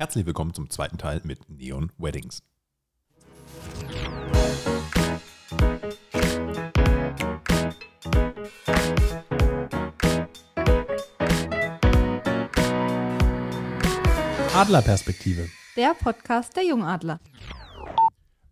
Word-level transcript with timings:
Herzlich 0.00 0.26
willkommen 0.26 0.54
zum 0.54 0.70
zweiten 0.70 0.96
Teil 0.96 1.20
mit 1.24 1.50
Neon 1.50 1.90
Weddings. 1.98 2.40
Adlerperspektive. 14.54 15.48
Der 15.76 15.94
Podcast 15.94 16.56
der 16.56 16.64
Jungadler. 16.64 17.20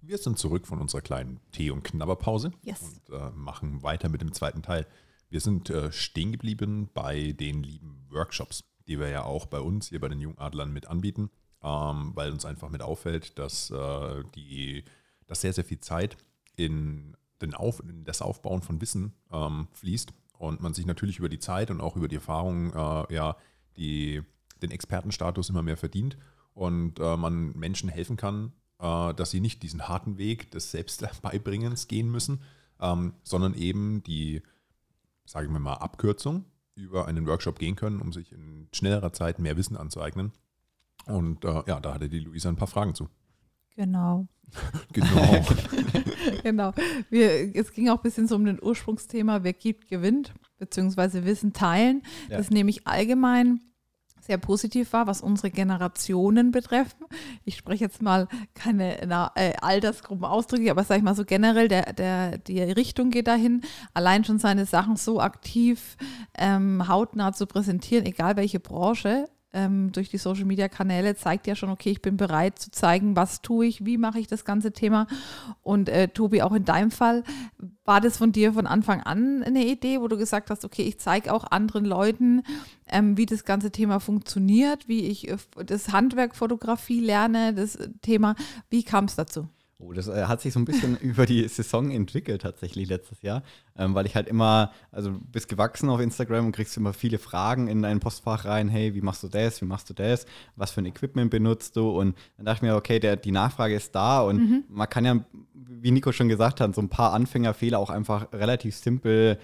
Wir 0.01 0.19
sind 0.19 0.39
zurück 0.39 0.67
von 0.67 0.81
unserer 0.81 1.01
kleinen 1.01 1.41
Tee- 1.53 1.71
und 1.71 1.83
Knabberpause 1.83 2.53
Yes. 2.63 2.83
und 2.83 3.15
äh, 3.15 3.31
machen 3.35 3.83
weiter 3.83 4.09
mit 4.09 4.21
dem 4.21 4.33
zweiten 4.33 4.63
Teil. 4.63 4.87
Wir 5.31 5.41
sind 5.41 5.71
äh, 5.71 5.91
stehen 5.91 6.33
geblieben 6.33 6.89
bei 6.95 7.33
den 7.33 7.63
lieben 7.63 8.07
Workshops, 8.11 8.63
die 8.87 8.99
wir 8.99 9.09
ja 9.09 9.25
auch 9.25 9.47
bei 9.47 9.61
uns 9.61 9.89
hier 9.89 10.01
bei 10.01 10.09
den 10.09 10.21
Jungadlern 10.21 10.73
mit 10.73 10.87
anbieten, 10.87 11.31
ähm, 11.63 12.13
weil 12.15 12.33
uns 12.33 12.45
einfach 12.45 12.71
mit 12.71 12.83
auffällt, 12.83 13.39
dass, 13.39 13.71
äh, 13.71 14.25
die, 14.35 14.85
dass 15.27 15.41
sehr, 15.41 15.53
sehr 15.53 15.65
viel 15.65 15.81
Zeit 15.81 16.17
in, 16.57 17.17
den 17.43 17.55
Auf, 17.55 17.81
in 17.81 18.05
das 18.05 18.23
Aufbauen 18.23 18.63
von 18.63 18.81
Wissen 18.81 19.13
ähm, 19.31 19.69
fließt 19.73 20.13
und 20.39 20.61
man 20.61 20.75
sich 20.75 20.87
natürlich 20.87 21.19
über 21.19 21.29
die 21.29 21.39
Zeit 21.39 21.71
und 21.71 21.81
auch 21.81 21.97
über 21.97 22.09
die 22.09 22.17
Erfahrung 22.17 22.73
äh, 22.73 23.15
ja, 23.15 23.37
die, 23.77 24.23
den 24.63 24.71
Expertenstatus 24.71 25.51
immer 25.51 25.63
mehr 25.63 25.77
verdient 25.77 26.17
und 26.55 26.99
äh, 27.01 27.17
man 27.17 27.53
Menschen 27.57 27.89
helfen 27.89 28.17
kann, 28.17 28.53
äh, 28.79 29.13
dass 29.15 29.31
sie 29.31 29.41
nicht 29.41 29.63
diesen 29.63 29.89
harten 29.89 30.19
Weg 30.19 30.51
des 30.51 30.71
Selbstbeibringens 30.71 31.89
gehen 31.89 32.11
müssen, 32.11 32.43
ähm, 32.81 33.15
sondern 33.23 33.55
eben 33.55 34.03
die, 34.03 34.43
sagen 35.25 35.53
wir 35.53 35.61
mal, 35.61 35.75
Abkürzung 35.75 36.45
über 36.77 37.07
einen 37.07 37.27
Workshop 37.27 37.59
gehen 37.59 37.75
können, 37.75 38.01
um 38.01 38.13
sich 38.13 38.33
in 38.33 38.69
schnellerer 38.73 39.13
Zeit 39.13 39.39
mehr 39.39 39.57
Wissen 39.57 39.77
anzueignen. 39.77 40.33
Und 41.07 41.45
äh, 41.45 41.63
ja, 41.67 41.81
da 41.81 41.95
hatte 41.95 42.09
die 42.09 42.21
Luisa 42.21 42.49
ein 42.49 42.57
paar 42.57 42.69
Fragen 42.69 42.95
zu. 42.95 43.09
Genau. 43.75 44.29
Genau. 44.93 45.45
genau. 46.45 46.73
Wir, 47.11 47.55
es 47.55 47.73
ging 47.73 47.89
auch 47.89 47.97
ein 47.97 48.03
bisschen 48.03 48.29
so 48.29 48.37
um 48.37 48.45
den 48.45 48.63
Ursprungsthema, 48.63 49.43
wer 49.43 49.53
gibt, 49.53 49.89
gewinnt, 49.89 50.33
beziehungsweise 50.59 51.25
Wissen 51.25 51.53
teilen. 51.53 52.03
Ja. 52.31 52.39
Das 52.39 52.51
nehme 52.51 52.71
ich 52.71 52.87
allgemein 52.87 53.61
sehr 54.27 54.39
positiv 54.39 54.93
war, 54.93 55.07
was 55.07 55.21
unsere 55.21 55.51
Generationen 55.51 56.51
betreffen. 56.51 57.05
Ich 57.45 57.57
spreche 57.57 57.85
jetzt 57.85 58.03
mal 58.03 58.29
keine 58.55 58.99
na, 59.07 59.31
äh, 59.35 59.53
Altersgruppen 59.61 60.25
ausdrücklich, 60.25 60.71
aber 60.71 60.85
sage 60.85 60.99
ich 60.99 61.05
mal 61.05 61.15
so 61.15 61.25
generell, 61.25 61.69
der, 61.69 61.93
der, 61.93 62.39
die 62.39 62.61
Richtung 62.61 63.11
geht 63.11 63.29
dahin, 63.29 63.63
allein 63.95 64.25
schon 64.25 64.39
seine 64.39 64.67
Sachen 64.67 64.97
so 64.97 65.21
aktiv 65.21 65.97
ähm, 66.37 66.89
hautnah 66.89 67.33
zu 67.33 67.47
präsentieren, 67.47 68.07
egal 68.07 68.37
welche 68.37 68.61
Branche, 68.61 69.27
ähm, 69.57 69.91
durch 69.91 70.11
die 70.11 70.19
Social-Media-Kanäle 70.19 71.17
zeigt 71.17 71.47
ja 71.47 71.57
schon, 71.57 71.71
okay, 71.71 71.91
ich 71.91 72.03
bin 72.03 72.19
bereit 72.19 72.59
zu 72.59 72.71
zeigen, 72.71 73.17
was 73.17 73.41
tue 73.41 73.67
ich, 73.67 73.87
wie 73.87 73.97
mache 73.97 74.21
ich 74.21 74.27
das 74.27 74.45
ganze 74.45 74.73
Thema. 74.73 75.07
Und 75.63 75.89
äh, 75.89 76.09
Tobi, 76.09 76.43
auch 76.43 76.53
in 76.53 76.67
deinem 76.67 76.91
Fall, 76.91 77.25
war 77.85 78.03
das 78.03 78.19
von 78.19 78.33
dir 78.33 78.53
von 78.53 78.67
Anfang 78.67 79.01
an 79.01 79.43
eine 79.43 79.65
Idee, 79.65 80.01
wo 80.01 80.09
du 80.09 80.19
gesagt 80.19 80.51
hast, 80.51 80.65
okay, 80.65 80.83
ich 80.83 80.99
zeige 80.99 81.33
auch 81.33 81.51
anderen 81.51 81.87
Leuten, 81.87 82.43
ähm, 82.87 83.17
wie 83.17 83.27
das 83.27 83.45
ganze 83.45 83.71
Thema 83.71 83.99
funktioniert, 83.99 84.89
wie 84.89 85.07
ich 85.07 85.29
äh, 85.29 85.37
das 85.65 85.89
Handwerk 85.89 86.37
Fotografie 86.37 87.01
lerne, 87.01 87.55
das 87.55 87.79
Thema, 88.03 88.37
wie 88.69 88.83
kam 88.85 89.07
es 89.07 89.17
dazu? 89.17 89.49
Oh, 89.79 89.93
das 89.93 90.09
äh, 90.09 90.25
hat 90.25 90.41
sich 90.41 90.55
so 90.55 90.59
ein 90.59 90.65
bisschen 90.65 90.97
über 91.01 91.27
die 91.27 91.47
Saison 91.49 91.91
entwickelt 91.91 92.43
tatsächlich 92.43 92.89
letztes 92.89 93.21
Jahr, 93.21 93.43
ähm, 93.77 93.95
weil 93.95 94.07
ich 94.07 94.15
halt 94.15 94.27
immer, 94.27 94.73
also 94.91 95.11
du 95.11 95.21
bist 95.21 95.49
gewachsen 95.49 95.91
auf 95.91 96.01
Instagram 96.01 96.47
und 96.47 96.53
kriegst 96.53 96.77
immer 96.79 96.95
viele 96.95 97.19
Fragen 97.19 97.69
in 97.69 97.83
dein 97.83 98.01
Postfach 98.01 98.47
rein, 98.47 98.69
hey, 98.69 98.95
wie 98.95 99.03
machst 99.03 99.23
du 99.23 99.29
das, 99.29 99.61
wie 99.61 99.67
machst 99.67 99.91
du 99.91 99.95
das, 99.95 100.25
was 100.57 100.71
für 100.71 100.81
ein 100.81 100.87
Equipment 100.87 101.31
benutzt 101.31 101.77
du? 101.77 101.91
Und 101.91 102.17
dann 102.39 102.47
dachte 102.47 102.59
ich 102.59 102.63
mir, 102.63 102.77
okay, 102.77 102.99
der, 103.01 103.17
die 103.17 103.33
Nachfrage 103.33 103.75
ist 103.75 103.95
da 103.95 104.23
und 104.23 104.65
man 104.71 104.89
kann 104.89 105.05
ja, 105.05 105.23
wie 105.53 105.91
Nico 105.91 106.11
schon 106.11 106.31
gesagt 106.31 106.61
hat, 106.63 106.75
so 106.75 106.81
ein 106.81 106.89
paar 106.89 107.13
Anfängerfehler 107.13 107.79
auch 107.79 107.91
einfach 107.91 108.33
relativ 108.33 108.77
simpel 108.77 109.39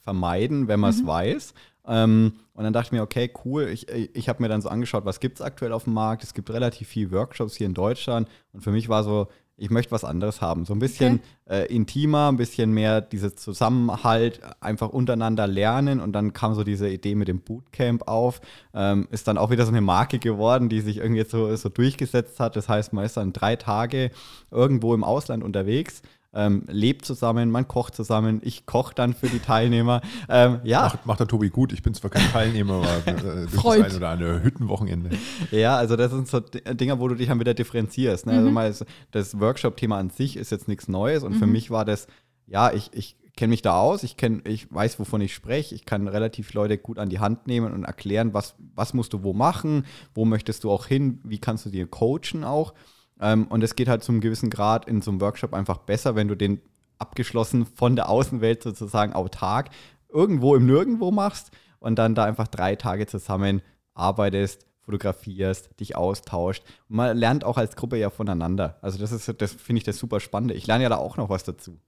vermeiden, 0.00 0.68
wenn 0.68 0.80
man 0.80 0.90
es 0.90 1.06
weiß. 1.06 1.54
Ähm, 1.86 2.34
und 2.52 2.64
dann 2.64 2.74
dachte 2.74 2.88
ich 2.88 2.92
mir, 2.92 3.02
okay, 3.02 3.30
cool, 3.44 3.68
ich, 3.68 3.88
ich 3.88 4.28
habe 4.28 4.42
mir 4.42 4.48
dann 4.48 4.60
so 4.60 4.68
angeschaut, 4.68 5.06
was 5.06 5.20
gibt 5.20 5.38
es 5.38 5.42
aktuell 5.42 5.72
auf 5.72 5.84
dem 5.84 5.94
Markt. 5.94 6.22
Es 6.22 6.34
gibt 6.34 6.50
relativ 6.50 6.88
viele 6.88 7.10
Workshops 7.12 7.56
hier 7.56 7.66
in 7.66 7.72
Deutschland 7.72 8.28
und 8.52 8.60
für 8.60 8.70
mich 8.70 8.90
war 8.90 9.02
so, 9.04 9.28
ich 9.58 9.70
möchte 9.70 9.90
was 9.90 10.04
anderes 10.04 10.40
haben. 10.40 10.64
So 10.64 10.72
ein 10.72 10.78
bisschen 10.78 11.20
äh, 11.50 11.66
intimer, 11.66 12.30
ein 12.30 12.36
bisschen 12.36 12.70
mehr 12.72 13.00
dieser 13.00 13.34
Zusammenhalt, 13.34 14.40
einfach 14.60 14.88
untereinander 14.88 15.46
lernen. 15.46 16.00
Und 16.00 16.12
dann 16.12 16.32
kam 16.32 16.54
so 16.54 16.62
diese 16.62 16.88
Idee 16.88 17.16
mit 17.16 17.28
dem 17.28 17.40
Bootcamp 17.40 18.06
auf. 18.06 18.40
Ähm, 18.72 19.08
ist 19.10 19.26
dann 19.26 19.36
auch 19.36 19.50
wieder 19.50 19.64
so 19.64 19.72
eine 19.72 19.80
Marke 19.80 20.20
geworden, 20.20 20.68
die 20.68 20.80
sich 20.80 20.98
irgendwie 20.98 21.24
so, 21.24 21.54
so 21.56 21.68
durchgesetzt 21.68 22.38
hat. 22.38 22.54
Das 22.54 22.68
heißt, 22.68 22.92
man 22.92 23.04
ist 23.04 23.16
dann 23.16 23.32
drei 23.32 23.56
Tage 23.56 24.10
irgendwo 24.50 24.94
im 24.94 25.02
Ausland 25.02 25.42
unterwegs. 25.42 26.02
Ähm, 26.40 26.62
lebt 26.68 27.04
zusammen, 27.04 27.50
man 27.50 27.66
kocht 27.66 27.96
zusammen, 27.96 28.40
ich 28.44 28.64
koche 28.64 28.94
dann 28.94 29.12
für 29.12 29.26
die 29.26 29.40
Teilnehmer. 29.40 30.02
Ähm, 30.28 30.60
ja, 30.62 30.82
Macht, 30.82 31.04
macht 31.06 31.18
der 31.20 31.26
Tobi 31.26 31.50
gut. 31.50 31.72
Ich 31.72 31.82
bin 31.82 31.94
zwar 31.94 32.10
kein 32.10 32.30
Teilnehmer, 32.30 32.74
aber 32.74 33.08
äh, 33.08 33.48
Freund. 33.48 33.82
das 33.84 33.92
ein 33.92 33.96
oder 33.96 34.08
andere 34.10 34.42
Hüttenwochenende. 34.44 35.10
Ja, 35.50 35.76
also 35.76 35.96
das 35.96 36.12
sind 36.12 36.28
so 36.28 36.38
D- 36.38 36.60
Dinger, 36.74 37.00
wo 37.00 37.08
du 37.08 37.16
dich 37.16 37.26
dann 37.26 37.40
wieder 37.40 37.54
differenzierst. 37.54 38.26
Ne? 38.26 38.34
Also 38.34 38.50
mal 38.52 38.70
ist, 38.70 38.84
das 39.10 39.40
Workshop-Thema 39.40 39.98
an 39.98 40.10
sich 40.10 40.36
ist 40.36 40.50
jetzt 40.52 40.68
nichts 40.68 40.86
Neues 40.86 41.24
und 41.24 41.34
für 41.34 41.46
mich 41.46 41.70
war 41.72 41.84
das, 41.84 42.06
ja, 42.46 42.72
ich, 42.72 42.90
ich 42.92 43.16
kenne 43.36 43.50
mich 43.50 43.62
da 43.62 43.80
aus, 43.80 44.02
ich, 44.04 44.16
kenn, 44.16 44.42
ich 44.46 44.72
weiß, 44.72 44.98
wovon 45.00 45.20
ich 45.20 45.34
spreche, 45.34 45.74
ich 45.74 45.86
kann 45.86 46.06
relativ 46.08 46.54
Leute 46.54 46.78
gut 46.78 46.98
an 46.98 47.08
die 47.08 47.18
Hand 47.20 47.46
nehmen 47.46 47.72
und 47.72 47.84
erklären, 47.84 48.32
was, 48.34 48.54
was 48.74 48.94
musst 48.94 49.12
du 49.12 49.22
wo 49.24 49.32
machen, 49.32 49.86
wo 50.14 50.24
möchtest 50.24 50.62
du 50.64 50.70
auch 50.70 50.86
hin, 50.86 51.20
wie 51.24 51.38
kannst 51.38 51.66
du 51.66 51.70
dir 51.70 51.86
coachen 51.86 52.44
auch. 52.44 52.74
Ähm, 53.20 53.46
und 53.48 53.62
es 53.62 53.76
geht 53.76 53.88
halt 53.88 54.02
zum 54.02 54.20
gewissen 54.20 54.50
Grad 54.50 54.86
in 54.86 55.02
so 55.02 55.10
einem 55.10 55.20
Workshop 55.20 55.54
einfach 55.54 55.78
besser, 55.78 56.14
wenn 56.14 56.28
du 56.28 56.34
den 56.34 56.60
abgeschlossen 56.98 57.66
von 57.66 57.96
der 57.96 58.08
Außenwelt 58.08 58.62
sozusagen 58.62 59.12
autark 59.12 59.70
irgendwo 60.08 60.54
im 60.54 60.66
Nirgendwo 60.66 61.10
machst 61.10 61.50
und 61.80 61.98
dann 61.98 62.14
da 62.14 62.24
einfach 62.24 62.48
drei 62.48 62.76
Tage 62.76 63.06
zusammen 63.06 63.62
arbeitest, 63.94 64.66
fotografierst, 64.80 65.78
dich 65.80 65.96
austauscht. 65.96 66.64
Und 66.88 66.96
man 66.96 67.16
lernt 67.16 67.44
auch 67.44 67.58
als 67.58 67.76
Gruppe 67.76 67.98
ja 67.98 68.10
voneinander. 68.10 68.78
Also 68.80 68.98
das 68.98 69.12
ist, 69.12 69.32
das 69.40 69.52
finde 69.52 69.78
ich 69.78 69.84
das 69.84 69.98
super 69.98 70.20
Spannende. 70.20 70.54
Ich 70.54 70.66
lerne 70.66 70.84
ja 70.84 70.88
da 70.88 70.96
auch 70.96 71.16
noch 71.16 71.28
was 71.28 71.44
dazu. 71.44 71.78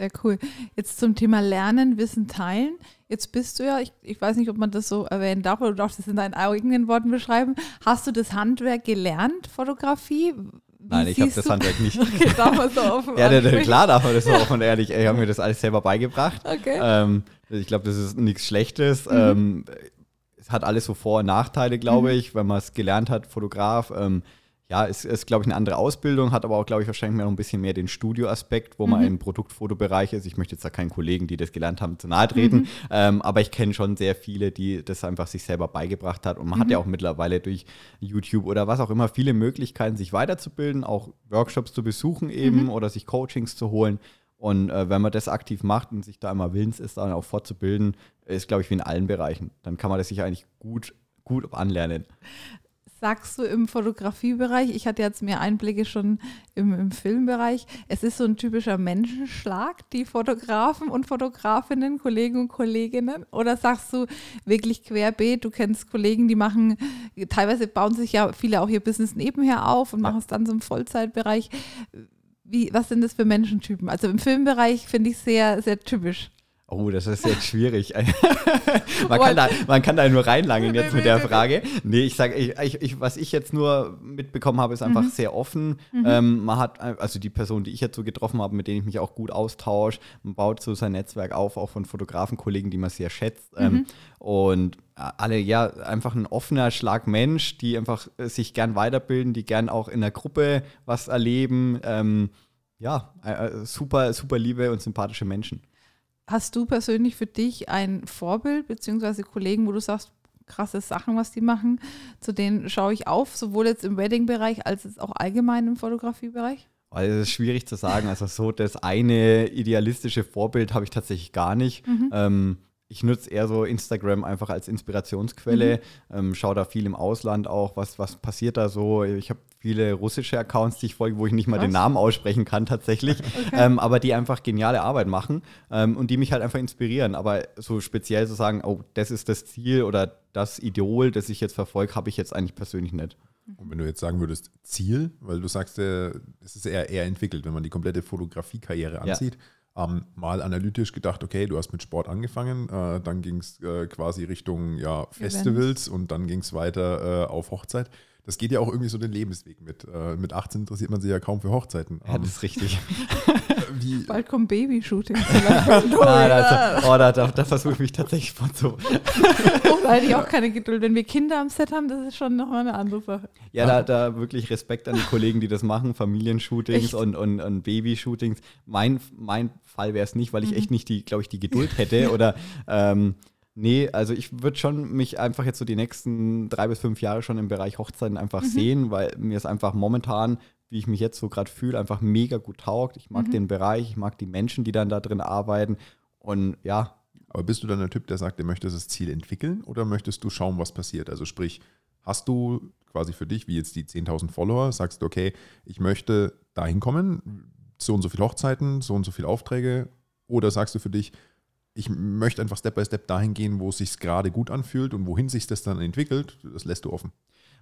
Sehr 0.00 0.10
cool. 0.24 0.38
Jetzt 0.76 0.98
zum 0.98 1.14
Thema 1.14 1.40
Lernen, 1.40 1.98
Wissen 1.98 2.26
teilen. 2.26 2.72
Jetzt 3.08 3.32
bist 3.32 3.58
du 3.58 3.64
ja, 3.64 3.80
ich, 3.80 3.92
ich 4.00 4.18
weiß 4.18 4.36
nicht, 4.38 4.48
ob 4.48 4.56
man 4.56 4.70
das 4.70 4.88
so 4.88 5.04
erwähnen 5.04 5.42
darf 5.42 5.60
oder 5.60 5.70
du 5.70 5.76
darfst 5.76 5.98
es 5.98 6.06
in 6.08 6.16
deinen 6.16 6.32
eigenen 6.32 6.88
Worten 6.88 7.10
beschreiben. 7.10 7.54
Hast 7.84 8.06
du 8.06 8.12
das 8.12 8.32
Handwerk 8.32 8.84
gelernt, 8.84 9.46
Fotografie? 9.54 10.32
Wie 10.78 10.86
Nein, 10.88 11.08
ich 11.08 11.20
habe 11.20 11.30
das 11.30 11.50
Handwerk 11.50 11.78
nicht. 11.80 11.98
Okay, 12.00 12.30
darf 12.34 12.56
man 12.56 12.70
so 12.70 12.80
offen 12.94 13.18
Ja, 13.18 13.28
der, 13.28 13.40
ansprechen? 13.40 13.62
klar 13.64 13.86
darf 13.86 14.02
man 14.04 14.14
das 14.14 14.24
so 14.24 14.30
offen 14.30 14.54
und 14.54 14.60
ehrlich. 14.62 14.88
Ich 14.90 15.06
habe 15.06 15.18
mir 15.18 15.26
das 15.26 15.38
alles 15.38 15.60
selber 15.60 15.82
beigebracht. 15.82 16.40
Okay. 16.46 16.78
Ähm, 16.82 17.24
ich 17.50 17.66
glaube, 17.66 17.84
das 17.84 17.96
ist 17.96 18.16
nichts 18.16 18.46
Schlechtes. 18.46 19.06
Ähm, 19.10 19.66
es 20.38 20.50
hat 20.50 20.64
alles 20.64 20.86
so 20.86 20.94
Vor- 20.94 21.18
und 21.20 21.26
Nachteile, 21.26 21.78
glaube 21.78 22.14
ich, 22.14 22.34
wenn 22.34 22.46
man 22.46 22.56
es 22.56 22.72
gelernt 22.72 23.10
hat, 23.10 23.26
Fotograf. 23.26 23.92
Ähm, 23.94 24.22
ja, 24.70 24.86
es 24.86 25.04
ist, 25.04 25.26
glaube 25.26 25.42
ich, 25.42 25.48
eine 25.48 25.56
andere 25.56 25.76
Ausbildung, 25.76 26.30
hat 26.30 26.44
aber 26.44 26.56
auch, 26.56 26.64
glaube 26.64 26.82
ich, 26.82 26.86
wahrscheinlich 26.86 27.16
mehr 27.16 27.24
noch 27.26 27.32
ein 27.32 27.36
bisschen 27.36 27.60
mehr 27.60 27.74
den 27.74 27.88
Studioaspekt, 27.88 28.78
wo 28.78 28.86
man 28.86 29.02
im 29.02 29.18
Produktfotobereich 29.18 30.12
ist. 30.12 30.26
Ich 30.26 30.36
möchte 30.36 30.54
jetzt 30.54 30.64
da 30.64 30.70
keinen 30.70 30.90
Kollegen, 30.90 31.26
die 31.26 31.36
das 31.36 31.50
gelernt 31.50 31.82
haben, 31.82 31.98
zu 31.98 32.06
nahe 32.06 32.28
treten, 32.28 32.68
ähm, 32.90 33.20
aber 33.20 33.40
ich 33.40 33.50
kenne 33.50 33.74
schon 33.74 33.96
sehr 33.96 34.14
viele, 34.14 34.52
die 34.52 34.84
das 34.84 35.02
einfach 35.02 35.26
sich 35.26 35.42
selber 35.42 35.66
beigebracht 35.66 36.24
hat. 36.24 36.38
Und 36.38 36.48
man 36.48 36.60
hat 36.60 36.70
ja 36.70 36.78
auch 36.78 36.86
mittlerweile 36.86 37.40
durch 37.40 37.66
YouTube 37.98 38.46
oder 38.46 38.68
was 38.68 38.78
auch 38.78 38.90
immer 38.90 39.08
viele 39.08 39.32
Möglichkeiten, 39.32 39.96
sich 39.96 40.12
weiterzubilden, 40.12 40.84
auch 40.84 41.08
Workshops 41.28 41.72
zu 41.72 41.82
besuchen 41.82 42.30
eben 42.30 42.68
oder 42.68 42.90
sich 42.90 43.06
Coachings 43.06 43.56
zu 43.56 43.72
holen. 43.72 43.98
Und 44.36 44.70
äh, 44.70 44.88
wenn 44.88 45.02
man 45.02 45.10
das 45.10 45.26
aktiv 45.26 45.64
macht 45.64 45.90
und 45.90 46.04
sich 46.04 46.20
da 46.20 46.30
immer 46.30 46.54
willens 46.54 46.78
ist, 46.78 46.96
dann 46.96 47.12
auch 47.12 47.24
fortzubilden, 47.24 47.96
ist, 48.24 48.46
glaube 48.46 48.62
ich, 48.62 48.70
wie 48.70 48.74
in 48.74 48.80
allen 48.80 49.08
Bereichen. 49.08 49.50
Dann 49.62 49.76
kann 49.76 49.90
man 49.90 49.98
das 49.98 50.08
sich 50.08 50.22
eigentlich 50.22 50.46
gut, 50.60 50.94
gut 51.24 51.52
anlernen. 51.52 52.06
Sagst 53.00 53.38
du 53.38 53.44
im 53.44 53.66
Fotografiebereich, 53.66 54.68
ich 54.68 54.86
hatte 54.86 55.00
jetzt 55.00 55.22
mehr 55.22 55.40
Einblicke 55.40 55.86
schon 55.86 56.18
im, 56.54 56.74
im 56.74 56.90
Filmbereich, 56.90 57.66
es 57.88 58.02
ist 58.02 58.18
so 58.18 58.24
ein 58.24 58.36
typischer 58.36 58.76
Menschenschlag, 58.76 59.88
die 59.90 60.04
Fotografen 60.04 60.88
und 60.88 61.06
Fotografinnen, 61.06 61.98
Kollegen 61.98 62.38
und 62.38 62.48
Kolleginnen? 62.48 63.24
Oder 63.30 63.56
sagst 63.56 63.90
du 63.94 64.04
wirklich 64.44 64.84
querbeet, 64.84 65.46
du 65.46 65.50
kennst 65.50 65.90
Kollegen, 65.90 66.28
die 66.28 66.34
machen, 66.34 66.76
teilweise 67.30 67.66
bauen 67.66 67.94
sich 67.94 68.12
ja 68.12 68.32
viele 68.34 68.60
auch 68.60 68.68
ihr 68.68 68.80
Business 68.80 69.16
nebenher 69.16 69.66
auf 69.68 69.94
und 69.94 70.02
machen 70.02 70.18
es 70.18 70.26
dann 70.26 70.44
so 70.44 70.52
im 70.52 70.60
Vollzeitbereich. 70.60 71.48
Wie, 72.44 72.68
was 72.74 72.90
sind 72.90 73.00
das 73.00 73.14
für 73.14 73.24
Menschentypen? 73.24 73.88
Also 73.88 74.08
im 74.08 74.18
Filmbereich 74.18 74.86
finde 74.86 75.10
ich 75.10 75.16
sehr, 75.16 75.62
sehr 75.62 75.80
typisch. 75.80 76.30
Oh, 76.72 76.88
das 76.88 77.08
ist 77.08 77.26
jetzt 77.26 77.44
schwierig. 77.44 77.94
man, 79.08 79.18
kann 79.18 79.34
da, 79.34 79.48
man 79.66 79.82
kann 79.82 79.96
da 79.96 80.08
nur 80.08 80.24
reinlangen 80.24 80.72
jetzt 80.72 80.94
mit 80.94 81.04
der 81.04 81.18
Frage. 81.28 81.62
Nee, 81.82 82.02
ich 82.02 82.14
sage, 82.14 82.36
ich, 82.36 82.80
ich, 82.80 83.00
was 83.00 83.16
ich 83.16 83.32
jetzt 83.32 83.52
nur 83.52 83.98
mitbekommen 84.00 84.60
habe, 84.60 84.72
ist 84.72 84.82
einfach 84.82 85.02
mhm. 85.02 85.08
sehr 85.08 85.34
offen. 85.34 85.80
Mhm. 85.90 86.04
Ähm, 86.06 86.44
man 86.44 86.58
hat, 86.58 86.80
also 86.80 87.18
die 87.18 87.28
Person, 87.28 87.64
die 87.64 87.72
ich 87.72 87.80
jetzt 87.80 87.96
so 87.96 88.04
getroffen 88.04 88.40
habe, 88.40 88.54
mit 88.54 88.68
denen 88.68 88.78
ich 88.78 88.84
mich 88.84 89.00
auch 89.00 89.16
gut 89.16 89.32
austausche, 89.32 89.98
man 90.22 90.36
baut 90.36 90.62
so 90.62 90.74
sein 90.74 90.92
Netzwerk 90.92 91.32
auf, 91.32 91.56
auch 91.56 91.70
von 91.70 91.84
Fotografenkollegen, 91.84 92.70
die 92.70 92.78
man 92.78 92.90
sehr 92.90 93.10
schätzt. 93.10 93.52
Ähm, 93.56 93.72
mhm. 93.72 93.86
und 94.20 94.78
alle, 94.94 95.38
ja, 95.38 95.66
einfach 95.66 96.14
ein 96.14 96.26
offener 96.26 96.70
Schlag 96.70 97.08
Mensch, 97.08 97.58
die 97.58 97.76
einfach 97.76 98.06
sich 98.18 98.54
gern 98.54 98.76
weiterbilden, 98.76 99.32
die 99.32 99.44
gern 99.44 99.68
auch 99.68 99.88
in 99.88 100.02
der 100.02 100.10
Gruppe 100.12 100.62
was 100.84 101.08
erleben. 101.08 101.80
Ähm, 101.82 102.30
ja, 102.78 103.12
äh, 103.24 103.64
super, 103.64 104.12
super 104.12 104.38
liebe 104.38 104.70
und 104.70 104.82
sympathische 104.82 105.24
Menschen. 105.24 105.62
Hast 106.30 106.54
du 106.54 106.64
persönlich 106.64 107.16
für 107.16 107.26
dich 107.26 107.68
ein 107.68 108.06
Vorbild, 108.06 108.68
beziehungsweise 108.68 109.24
Kollegen, 109.24 109.66
wo 109.66 109.72
du 109.72 109.80
sagst, 109.80 110.12
krasse 110.46 110.80
Sachen, 110.80 111.16
was 111.16 111.32
die 111.32 111.40
machen, 111.40 111.80
zu 112.20 112.32
denen 112.32 112.70
schaue 112.70 112.92
ich 112.92 113.08
auf, 113.08 113.36
sowohl 113.36 113.66
jetzt 113.66 113.84
im 113.84 113.96
Wedding-Bereich 113.96 114.64
als 114.64 114.98
auch 115.00 115.10
allgemein 115.12 115.66
im 115.66 115.76
Fotografiebereich? 115.76 116.68
Also 116.90 117.14
es 117.14 117.22
ist 117.22 117.30
schwierig 117.30 117.66
zu 117.66 117.74
sagen. 117.74 118.06
Also 118.06 118.26
so 118.26 118.52
das 118.52 118.76
eine 118.76 119.48
idealistische 119.48 120.22
Vorbild 120.22 120.72
habe 120.72 120.84
ich 120.84 120.90
tatsächlich 120.90 121.32
gar 121.32 121.56
nicht. 121.56 121.84
Mhm. 121.88 122.10
Ähm, 122.12 122.56
ich 122.86 123.02
nutze 123.02 123.30
eher 123.30 123.48
so 123.48 123.64
Instagram 123.64 124.22
einfach 124.22 124.50
als 124.50 124.68
Inspirationsquelle, 124.68 125.80
mhm. 126.10 126.16
ähm, 126.16 126.34
schaue 126.36 126.54
da 126.54 126.64
viel 126.64 126.86
im 126.86 126.94
Ausland 126.94 127.48
auch, 127.48 127.76
was, 127.76 127.98
was 127.98 128.16
passiert 128.16 128.56
da 128.56 128.68
so. 128.68 129.02
Ich 129.02 129.30
habe 129.30 129.40
viele 129.60 129.92
russische 129.92 130.38
Accounts, 130.38 130.78
die 130.78 130.86
ich 130.86 130.94
folge, 130.94 131.18
wo 131.18 131.26
ich 131.26 131.32
nicht 131.32 131.46
mal 131.46 131.58
was? 131.58 131.64
den 131.64 131.72
Namen 131.72 131.96
aussprechen 131.96 132.44
kann 132.44 132.66
tatsächlich, 132.66 133.18
okay. 133.46 133.50
ähm, 133.52 133.78
aber 133.78 134.00
die 134.00 134.14
einfach 134.14 134.42
geniale 134.42 134.80
Arbeit 134.80 135.06
machen 135.06 135.42
ähm, 135.70 135.96
und 135.96 136.10
die 136.10 136.16
mich 136.16 136.32
halt 136.32 136.42
einfach 136.42 136.58
inspirieren. 136.58 137.14
Aber 137.14 137.46
so 137.56 137.80
speziell 137.80 138.26
zu 138.26 138.34
sagen, 138.34 138.62
oh, 138.64 138.82
das 138.94 139.10
ist 139.10 139.28
das 139.28 139.44
Ziel 139.44 139.82
oder 139.82 140.16
das 140.32 140.58
Idol, 140.58 141.10
das 141.10 141.28
ich 141.28 141.40
jetzt 141.40 141.54
verfolge, 141.54 141.94
habe 141.94 142.08
ich 142.08 142.16
jetzt 142.16 142.34
eigentlich 142.34 142.54
persönlich 142.54 142.92
nicht. 142.92 143.16
Und 143.56 143.70
wenn 143.70 143.78
du 143.78 143.84
jetzt 143.84 144.00
sagen 144.00 144.20
würdest, 144.20 144.50
Ziel, 144.62 145.10
weil 145.20 145.40
du 145.40 145.48
sagst, 145.48 145.78
es 145.78 146.56
ist 146.56 146.66
eher, 146.66 146.88
eher 146.88 147.04
entwickelt, 147.04 147.44
wenn 147.44 147.52
man 147.52 147.62
die 147.62 147.70
komplette 147.70 148.02
Fotografiekarriere 148.02 149.02
ansieht. 149.02 149.34
Ja 149.34 149.40
ähm, 149.76 150.04
mal 150.14 150.42
analytisch 150.42 150.92
gedacht, 150.92 151.22
okay, 151.22 151.46
du 151.46 151.56
hast 151.56 151.72
mit 151.72 151.82
Sport 151.82 152.08
angefangen, 152.08 152.68
äh, 152.68 153.00
dann 153.00 153.22
ging 153.22 153.38
es 153.38 153.60
äh, 153.60 153.86
quasi 153.86 154.24
Richtung 154.24 154.78
ja, 154.78 155.06
Festivals 155.12 155.56
Events. 155.56 155.88
und 155.88 156.10
dann 156.10 156.26
ging 156.26 156.40
es 156.40 156.52
weiter 156.52 157.24
äh, 157.24 157.26
auf 157.26 157.50
Hochzeit. 157.50 157.88
Das 158.24 158.38
geht 158.38 158.52
ja 158.52 158.60
auch 158.60 158.68
irgendwie 158.68 158.88
so 158.88 158.98
den 158.98 159.12
Lebensweg 159.12 159.60
mit. 159.60 159.84
Äh, 159.84 160.16
mit 160.16 160.32
18 160.32 160.62
interessiert 160.62 160.90
man 160.90 161.00
sich 161.00 161.10
ja 161.10 161.20
kaum 161.20 161.40
für 161.40 161.50
Hochzeiten. 161.50 162.00
Ja, 162.06 162.18
das 162.18 162.28
ist 162.28 162.42
richtig. 162.42 162.78
Wie? 163.80 163.96
Bald 164.06 164.28
kommt 164.28 164.48
Babyshooting. 164.48 165.16
ah, 165.48 166.82
oh, 166.84 166.98
da, 166.98 167.12
da, 167.12 167.28
da 167.28 167.44
versuche 167.44 167.74
ich 167.74 167.78
mich 167.78 167.92
tatsächlich 167.92 168.32
von 168.32 168.50
so. 168.54 168.76
da 169.82 169.92
hätte 169.92 170.06
ich 170.06 170.14
auch 170.14 170.28
keine 170.28 170.50
Geduld. 170.50 170.82
Wenn 170.82 170.94
wir 170.94 171.04
Kinder 171.04 171.40
am 171.40 171.48
Set 171.48 171.72
haben, 171.72 171.88
das 171.88 172.08
ist 172.08 172.16
schon 172.16 172.36
nochmal 172.36 172.60
eine 172.60 172.74
andere 172.74 173.00
Sache. 173.00 173.28
Ja, 173.52 173.66
da, 173.66 173.82
da 173.82 174.16
wirklich 174.16 174.50
Respekt 174.50 174.88
an 174.88 174.94
die 174.94 175.02
Kollegen, 175.02 175.40
die 175.40 175.48
das 175.48 175.62
machen. 175.62 175.94
Familienshootings 175.94 176.94
und, 176.94 177.16
und, 177.16 177.40
und 177.40 177.62
Babyshootings. 177.62 178.40
Mein, 178.66 179.00
mein 179.16 179.50
Fall 179.64 179.94
wäre 179.94 180.04
es 180.04 180.14
nicht, 180.14 180.32
weil 180.32 180.44
ich 180.44 180.50
mhm. 180.50 180.56
echt 180.56 180.70
nicht 180.70 180.88
die, 180.88 181.04
glaube 181.04 181.22
ich, 181.22 181.28
die 181.28 181.40
Geduld 181.40 181.78
hätte 181.78 182.10
oder 182.12 182.34
ähm, 182.68 183.14
Nee, 183.54 183.90
also 183.90 184.12
ich 184.12 184.42
würde 184.42 184.56
schon 184.56 184.92
mich 184.92 185.18
einfach 185.18 185.44
jetzt 185.44 185.58
so 185.58 185.64
die 185.64 185.76
nächsten 185.76 186.48
drei 186.48 186.68
bis 186.68 186.78
fünf 186.78 187.00
Jahre 187.00 187.22
schon 187.22 187.38
im 187.38 187.48
Bereich 187.48 187.78
Hochzeiten 187.78 188.16
einfach 188.16 188.42
mhm. 188.42 188.48
sehen, 188.48 188.90
weil 188.90 189.14
mir 189.18 189.36
es 189.36 189.46
einfach 189.46 189.74
momentan, 189.74 190.38
wie 190.68 190.78
ich 190.78 190.86
mich 190.86 191.00
jetzt 191.00 191.18
so 191.18 191.28
gerade 191.28 191.50
fühle, 191.50 191.78
einfach 191.78 192.00
mega 192.00 192.36
gut 192.36 192.58
taugt. 192.58 192.96
Ich 192.96 193.10
mag 193.10 193.26
mhm. 193.26 193.32
den 193.32 193.48
Bereich, 193.48 193.90
ich 193.90 193.96
mag 193.96 194.16
die 194.18 194.26
Menschen, 194.26 194.64
die 194.64 194.72
dann 194.72 194.88
da 194.88 195.00
drin 195.00 195.20
arbeiten 195.20 195.76
und 196.18 196.56
ja. 196.62 196.96
Aber 197.28 197.42
bist 197.42 197.62
du 197.62 197.66
dann 197.66 197.78
der 197.78 197.90
Typ, 197.90 198.06
der 198.06 198.18
sagt, 198.18 198.38
der 198.38 198.46
möchte 198.46 198.68
das 198.68 198.88
Ziel 198.88 199.10
entwickeln 199.10 199.62
oder 199.64 199.84
möchtest 199.84 200.22
du 200.24 200.30
schauen, 200.30 200.58
was 200.58 200.72
passiert? 200.72 201.10
Also 201.10 201.24
sprich, 201.24 201.60
hast 202.02 202.28
du 202.28 202.72
quasi 202.86 203.12
für 203.12 203.26
dich, 203.26 203.46
wie 203.46 203.56
jetzt 203.56 203.76
die 203.76 203.84
10.000 203.84 204.30
Follower, 204.30 204.72
sagst 204.72 205.02
du, 205.02 205.06
okay, 205.06 205.32
ich 205.64 205.80
möchte 205.80 206.38
dahin 206.54 206.80
kommen, 206.80 207.52
so 207.78 207.94
und 207.94 208.02
so 208.02 208.08
viele 208.08 208.24
Hochzeiten, 208.24 208.80
so 208.80 208.94
und 208.94 209.04
so 209.04 209.10
viele 209.10 209.28
Aufträge 209.28 209.88
oder 210.26 210.50
sagst 210.50 210.74
du 210.74 210.78
für 210.78 210.90
dich, 210.90 211.12
ich 211.74 211.88
möchte 211.88 212.42
einfach 212.42 212.56
Step 212.56 212.74
by 212.74 212.84
Step 212.84 213.06
dahin 213.06 213.34
gehen, 213.34 213.60
wo 213.60 213.68
es 213.68 213.78
sich 213.78 213.98
gerade 213.98 214.30
gut 214.30 214.50
anfühlt 214.50 214.94
und 214.94 215.06
wohin 215.06 215.28
sich 215.28 215.46
das 215.46 215.62
dann 215.62 215.80
entwickelt, 215.80 216.38
das 216.42 216.64
lässt 216.64 216.84
du 216.84 216.92
offen. 216.92 217.12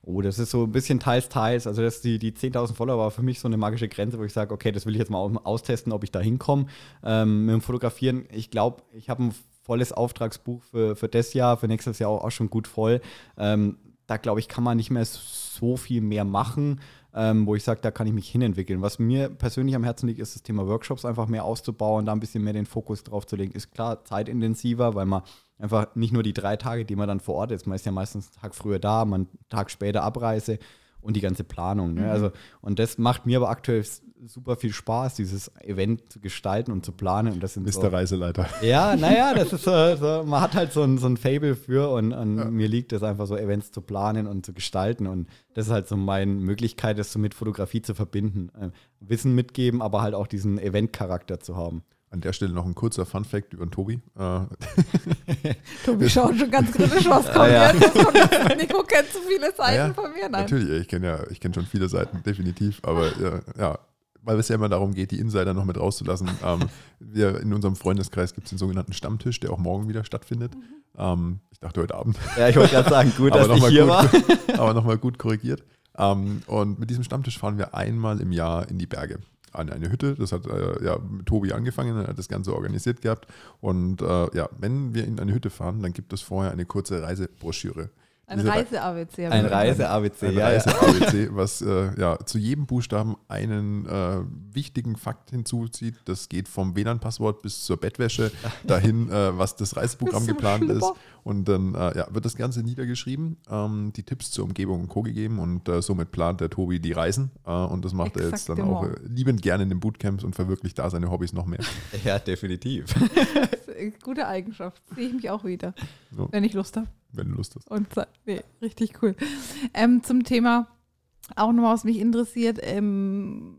Oh, 0.03 0.23
das 0.23 0.39
ist 0.39 0.51
so 0.51 0.65
ein 0.65 0.73
bisschen 0.73 1.01
teils, 1.01 1.29
teils. 1.29 1.67
Also 1.67 1.83
das 1.83 2.01
die, 2.01 2.19
die 2.19 2.33
10.000 2.33 2.75
Follower 2.75 2.99
war 2.99 3.11
für 3.11 3.23
mich 3.23 3.41
so 3.41 3.49
eine 3.49 3.57
magische 3.57 3.89
Grenze, 3.89 4.19
wo 4.19 4.25
ich 4.25 4.33
sage, 4.33 4.55
okay, 4.55 4.73
das 4.73 4.87
will 4.87 4.95
ich 4.95 4.99
jetzt 4.99 5.11
mal 5.11 5.19
austesten, 5.19 5.93
ob 5.93 6.05
ich 6.05 6.13
da 6.13 6.21
hinkomme. 6.21 6.67
Ähm, 7.03 7.47
mit 7.47 7.53
dem 7.55 7.61
Fotografieren, 7.61 8.27
ich 8.31 8.51
glaube, 8.51 8.83
ich 8.93 9.11
habe 9.11 9.25
ein 9.25 9.35
volles 9.65 9.93
Auftragsbuch 9.93 10.63
für, 10.63 10.97
für 10.97 11.09
das 11.09 11.35
Jahr, 11.35 11.59
für 11.59 11.69
nächstes 11.69 11.99
Jahr 11.99 12.11
auch, 12.11 12.25
auch 12.25 12.31
schon 12.31 12.49
gut 12.49 12.69
voll. 12.69 13.01
Ähm, 13.37 13.77
da 14.07 14.17
glaube 14.17 14.41
ich, 14.41 14.49
kann 14.49 14.65
man 14.65 14.79
nicht 14.79 14.91
mehr 14.91 15.05
so 15.05 15.77
viel 15.77 16.01
mehr 16.01 16.25
machen 16.25 16.81
ähm, 17.15 17.47
wo 17.47 17.55
ich 17.55 17.65
sage, 17.65 17.81
da 17.81 17.91
kann 17.91 18.07
ich 18.07 18.13
mich 18.13 18.29
hinentwickeln. 18.29 18.83
Was 18.83 18.99
mir 18.99 19.29
persönlich 19.29 19.75
am 19.75 19.85
Herzen 19.85 20.09
liegt, 20.09 20.21
ist 20.21 20.35
das 20.35 20.43
Thema 20.43 20.67
Workshops 20.67 21.05
einfach 21.05 21.27
mehr 21.27 21.45
auszubauen, 21.45 22.07
da 22.07 22.13
ein 22.13 22.21
bisschen 22.21 22.45
mehr 22.45 22.53
den 22.53 22.67
Fokus 22.67 23.03
drauf 23.03 23.27
zu 23.27 23.37
legen. 23.37 23.53
Ist 23.53 23.73
klar 23.73 24.05
zeitintensiver, 24.05 24.95
weil 24.95 25.07
man 25.07 25.23
einfach 25.59 25.95
nicht 25.95 26.13
nur 26.13 26.23
die 26.23 26.35
drei 26.35 26.57
Tage, 26.57 26.85
die 26.85 26.97
man 26.97 27.09
dann 27.09 27.21
vor 27.21 27.37
Ort 27.37 27.53
ist, 27.53 27.67
man 27.67 27.77
ist 27.77 27.87
ja 27.87 27.93
meistens 27.93 28.29
einen 28.29 28.41
Tag 28.41 28.55
früher 28.55 28.79
da, 28.79 29.05
man 29.05 29.23
einen 29.23 29.39
Tag 29.49 29.71
später 29.71 30.03
Abreise 30.03 30.59
und 31.00 31.17
die 31.17 31.21
ganze 31.21 31.45
Planung. 31.45 31.95
Ne? 31.95 32.03
Mhm. 32.03 32.11
Also, 32.11 32.31
und 32.61 32.79
das 32.79 32.99
macht 32.99 33.27
mir 33.27 33.39
aber 33.39 33.50
aktuell 33.50 33.85
super 34.27 34.56
viel 34.56 34.73
Spaß, 34.73 35.15
dieses 35.15 35.50
Event 35.61 36.12
zu 36.12 36.21
gestalten 36.21 36.73
und 36.73 36.85
zu 36.85 36.93
planen. 36.93 37.35
Und 37.35 37.43
das 37.43 37.55
sind 37.55 37.65
Mr. 37.65 37.73
So, 37.73 37.87
Reiseleiter. 37.89 38.49
Ja, 38.62 38.97
naja, 38.97 39.35
das 39.35 39.53
ist 39.53 39.65
so, 39.65 39.71
so, 39.97 40.25
man 40.27 40.41
hat 40.41 40.55
halt 40.55 40.73
so 40.73 40.83
ein, 40.83 40.99
so 40.99 41.06
ein 41.06 41.17
Fable 41.17 41.55
für 41.55 41.91
und, 41.91 42.12
und 42.12 42.39
ja. 42.39 42.45
mir 42.47 42.69
liegt 42.69 42.93
es 42.93 43.03
einfach 43.03 43.27
so, 43.27 43.37
Events 43.37 43.71
zu 43.71 43.81
planen 43.81 44.27
und 44.27 44.45
zu 44.45 44.53
gestalten. 44.53 45.06
Und 45.06 45.29
das 45.55 45.67
ist 45.67 45.73
halt 45.73 45.89
so 45.89 45.97
meine 45.97 46.33
Möglichkeit, 46.33 46.99
das 46.99 47.12
so 47.12 47.19
mit 47.19 47.35
Fotografie 47.35 47.83
zu 47.83 47.95
verbinden. 47.95 48.50
Äh, 48.61 48.71
Wissen 49.00 49.35
mitgeben, 49.35 49.81
aber 49.81 50.03
halt 50.03 50.15
auch 50.15 50.27
diesen 50.27 50.59
Event-Charakter 50.59 51.41
zu 51.41 51.56
haben. 51.56 51.83
An 52.11 52.23
der 52.23 52.33
Stelle 52.33 52.53
noch 52.53 52.65
ein 52.65 52.75
kurzer 52.75 53.05
Fun-Fact 53.05 53.53
über 53.53 53.67
den 53.67 53.71
Tobi. 53.71 54.01
Äh, 54.19 54.41
Tobi 55.85 56.09
schaut 56.09 56.37
schon 56.39 56.51
ganz 56.51 56.73
kritisch, 56.73 57.07
was 57.07 57.27
kommt 57.33 57.37
ah, 57.37 57.49
ja. 57.49 57.73
jetzt. 57.73 57.95
Jetzt. 57.95 58.57
Nico 58.57 58.83
kennt 58.83 59.13
zu 59.13 59.19
viele 59.29 59.55
Seiten 59.55 59.89
ja, 59.89 59.95
von 59.95 60.13
mir. 60.13 60.29
Nein. 60.29 60.43
Natürlich, 60.43 60.83
ich 60.83 60.89
kenne 60.89 61.07
ja, 61.07 61.31
ich 61.31 61.39
kenne 61.39 61.55
schon 61.55 61.67
viele 61.67 61.89
Seiten, 61.89 62.23
definitiv. 62.23 62.81
Aber 62.83 63.09
ja, 63.21 63.41
ja, 63.59 63.79
weil 64.23 64.39
es 64.39 64.49
ja 64.49 64.55
immer 64.55 64.71
darum 64.71 64.95
geht, 64.95 65.11
die 65.11 65.19
Insider 65.19 65.53
noch 65.53 65.67
mit 65.67 65.79
rauszulassen. 65.79 66.31
ähm, 66.43 66.61
wir 66.99 67.41
in 67.41 67.53
unserem 67.53 67.77
Freundeskreis 67.77 68.33
gibt 68.33 68.47
es 68.47 68.51
den 68.51 68.59
sogenannten 68.59 68.95
Stammtisch, 68.95 69.39
der 69.41 69.53
auch 69.53 69.59
morgen 69.59 69.89
wieder 69.89 70.03
stattfindet. 70.03 70.55
Mhm. 70.55 70.63
Ähm, 70.97 71.41
ich 71.51 71.61
dachte 71.61 71.83
heute 71.83 71.95
Abend. 71.95 72.17
Ja, 72.39 72.49
ich 72.49 72.57
wollte 72.57 72.71
gerade 72.71 72.89
sagen, 72.89 73.13
gut, 73.19 73.35
dass 73.35 73.49
ich 73.49 73.67
hier 73.67 73.83
gut, 73.83 73.91
war. 73.91 74.09
aber 74.59 74.73
nochmal 74.73 74.97
gut 74.97 75.19
korrigiert. 75.19 75.63
Ähm, 75.99 76.41
und 76.47 76.79
mit 76.79 76.89
diesem 76.89 77.05
Stammtisch 77.05 77.39
fahren 77.39 77.59
wir 77.59 77.75
einmal 77.75 78.21
im 78.23 78.33
Jahr 78.33 78.67
in 78.71 78.79
die 78.79 78.87
Berge 78.87 79.19
an 79.53 79.71
eine 79.71 79.91
Hütte. 79.91 80.15
Das 80.15 80.33
hat 80.33 80.47
äh, 80.47 80.85
ja 80.85 80.99
Tobi 81.27 81.53
angefangen, 81.53 81.97
er 81.97 82.09
hat 82.09 82.19
das 82.19 82.29
Ganze 82.29 82.55
organisiert 82.55 83.00
gehabt. 83.00 83.27
Und 83.61 84.03
äh, 84.03 84.37
ja, 84.37 84.49
wenn 84.59 84.95
wir 84.95 85.05
in 85.05 85.19
eine 85.19 85.33
Hütte 85.33 85.50
fahren, 85.50 85.83
dann 85.83 85.93
gibt 85.93 86.12
es 86.12 86.21
vorher 86.21 86.53
eine 86.53 86.65
kurze 86.65 87.03
Reisebroschüre. 87.03 87.91
Ein 88.29 88.41
Reise-ABC. 88.41 89.27
Ein 89.27 89.47
Reise-ABC, 89.47 90.29
Ein 90.29 90.39
Reise-ABC, 90.39 91.29
was 91.33 91.63
äh, 91.63 91.99
ja, 91.99 92.19
zu 92.27 92.37
jedem 92.37 92.67
Buchstaben 92.67 93.17
einen 93.26 93.87
äh, 93.87 94.21
wichtigen 94.52 94.97
Fakt 94.97 95.31
hinzuzieht. 95.31 95.95
Das 96.05 96.29
geht 96.29 96.47
vom 96.47 96.76
WLAN-Passwort 96.76 97.41
bis 97.41 97.64
zur 97.64 97.79
Bettwäsche 97.79 98.31
dahin, 98.67 99.09
äh, 99.11 99.37
was 99.38 99.57
das 99.57 99.76
Reiseprogramm 99.76 100.26
geplant 100.26 100.64
Schlipper. 100.64 100.91
ist. 100.91 100.93
Und 101.25 101.49
dann 101.49 101.75
äh, 101.75 101.99
ja, 101.99 102.07
wird 102.11 102.26
das 102.26 102.37
Ganze 102.37 102.62
niedergeschrieben, 102.62 103.38
ähm, 103.50 103.93
die 103.97 104.02
Tipps 104.02 104.31
zur 104.31 104.45
Umgebung 104.45 104.83
und 104.83 104.88
Co. 104.88 105.02
gegeben 105.02 105.38
und 105.38 105.67
äh, 105.69 105.81
somit 105.81 106.11
plant 106.11 106.43
der 106.43 106.50
Tobi 106.50 106.81
die 106.81 106.93
Reisen. 106.93 107.31
Äh, 107.47 107.50
und 107.50 107.83
das 107.85 107.95
macht 107.95 108.17
Exakt 108.17 108.25
er 108.25 108.31
jetzt 108.31 108.49
dann 108.50 108.61
auch 108.61 108.87
liebend 109.07 109.41
gerne 109.41 109.62
in 109.62 109.71
den 109.71 109.81
Bootcamps 109.81 110.23
und 110.23 110.37
verwirklicht 110.37 110.79
da 110.79 110.91
seine 110.91 111.11
Hobbys 111.11 111.33
noch 111.33 111.47
mehr. 111.47 111.61
Ja, 112.05 112.19
definitiv. 112.19 112.95
Gute 114.02 114.26
Eigenschaft. 114.26 114.83
Sehe 114.95 115.09
ich 115.09 115.14
mich 115.14 115.31
auch 115.31 115.45
wieder, 115.45 115.75
so. 116.14 116.29
wenn 116.31 116.45
ich 116.45 116.52
Lust 116.52 116.76
habe 116.76 116.87
wenn 117.12 117.31
du 117.31 117.37
Lust 117.37 117.57
hast. 117.57 117.71
Und 117.71 117.88
nee, 118.27 118.43
richtig 118.62 119.03
cool. 119.03 119.15
Ähm, 119.75 120.03
zum 120.03 120.25
Thema 120.25 120.69
auch 121.37 121.53
nochmal, 121.53 121.75
was 121.75 121.85
mich 121.85 121.99
interessiert, 121.99 122.59
ähm, 122.62 123.59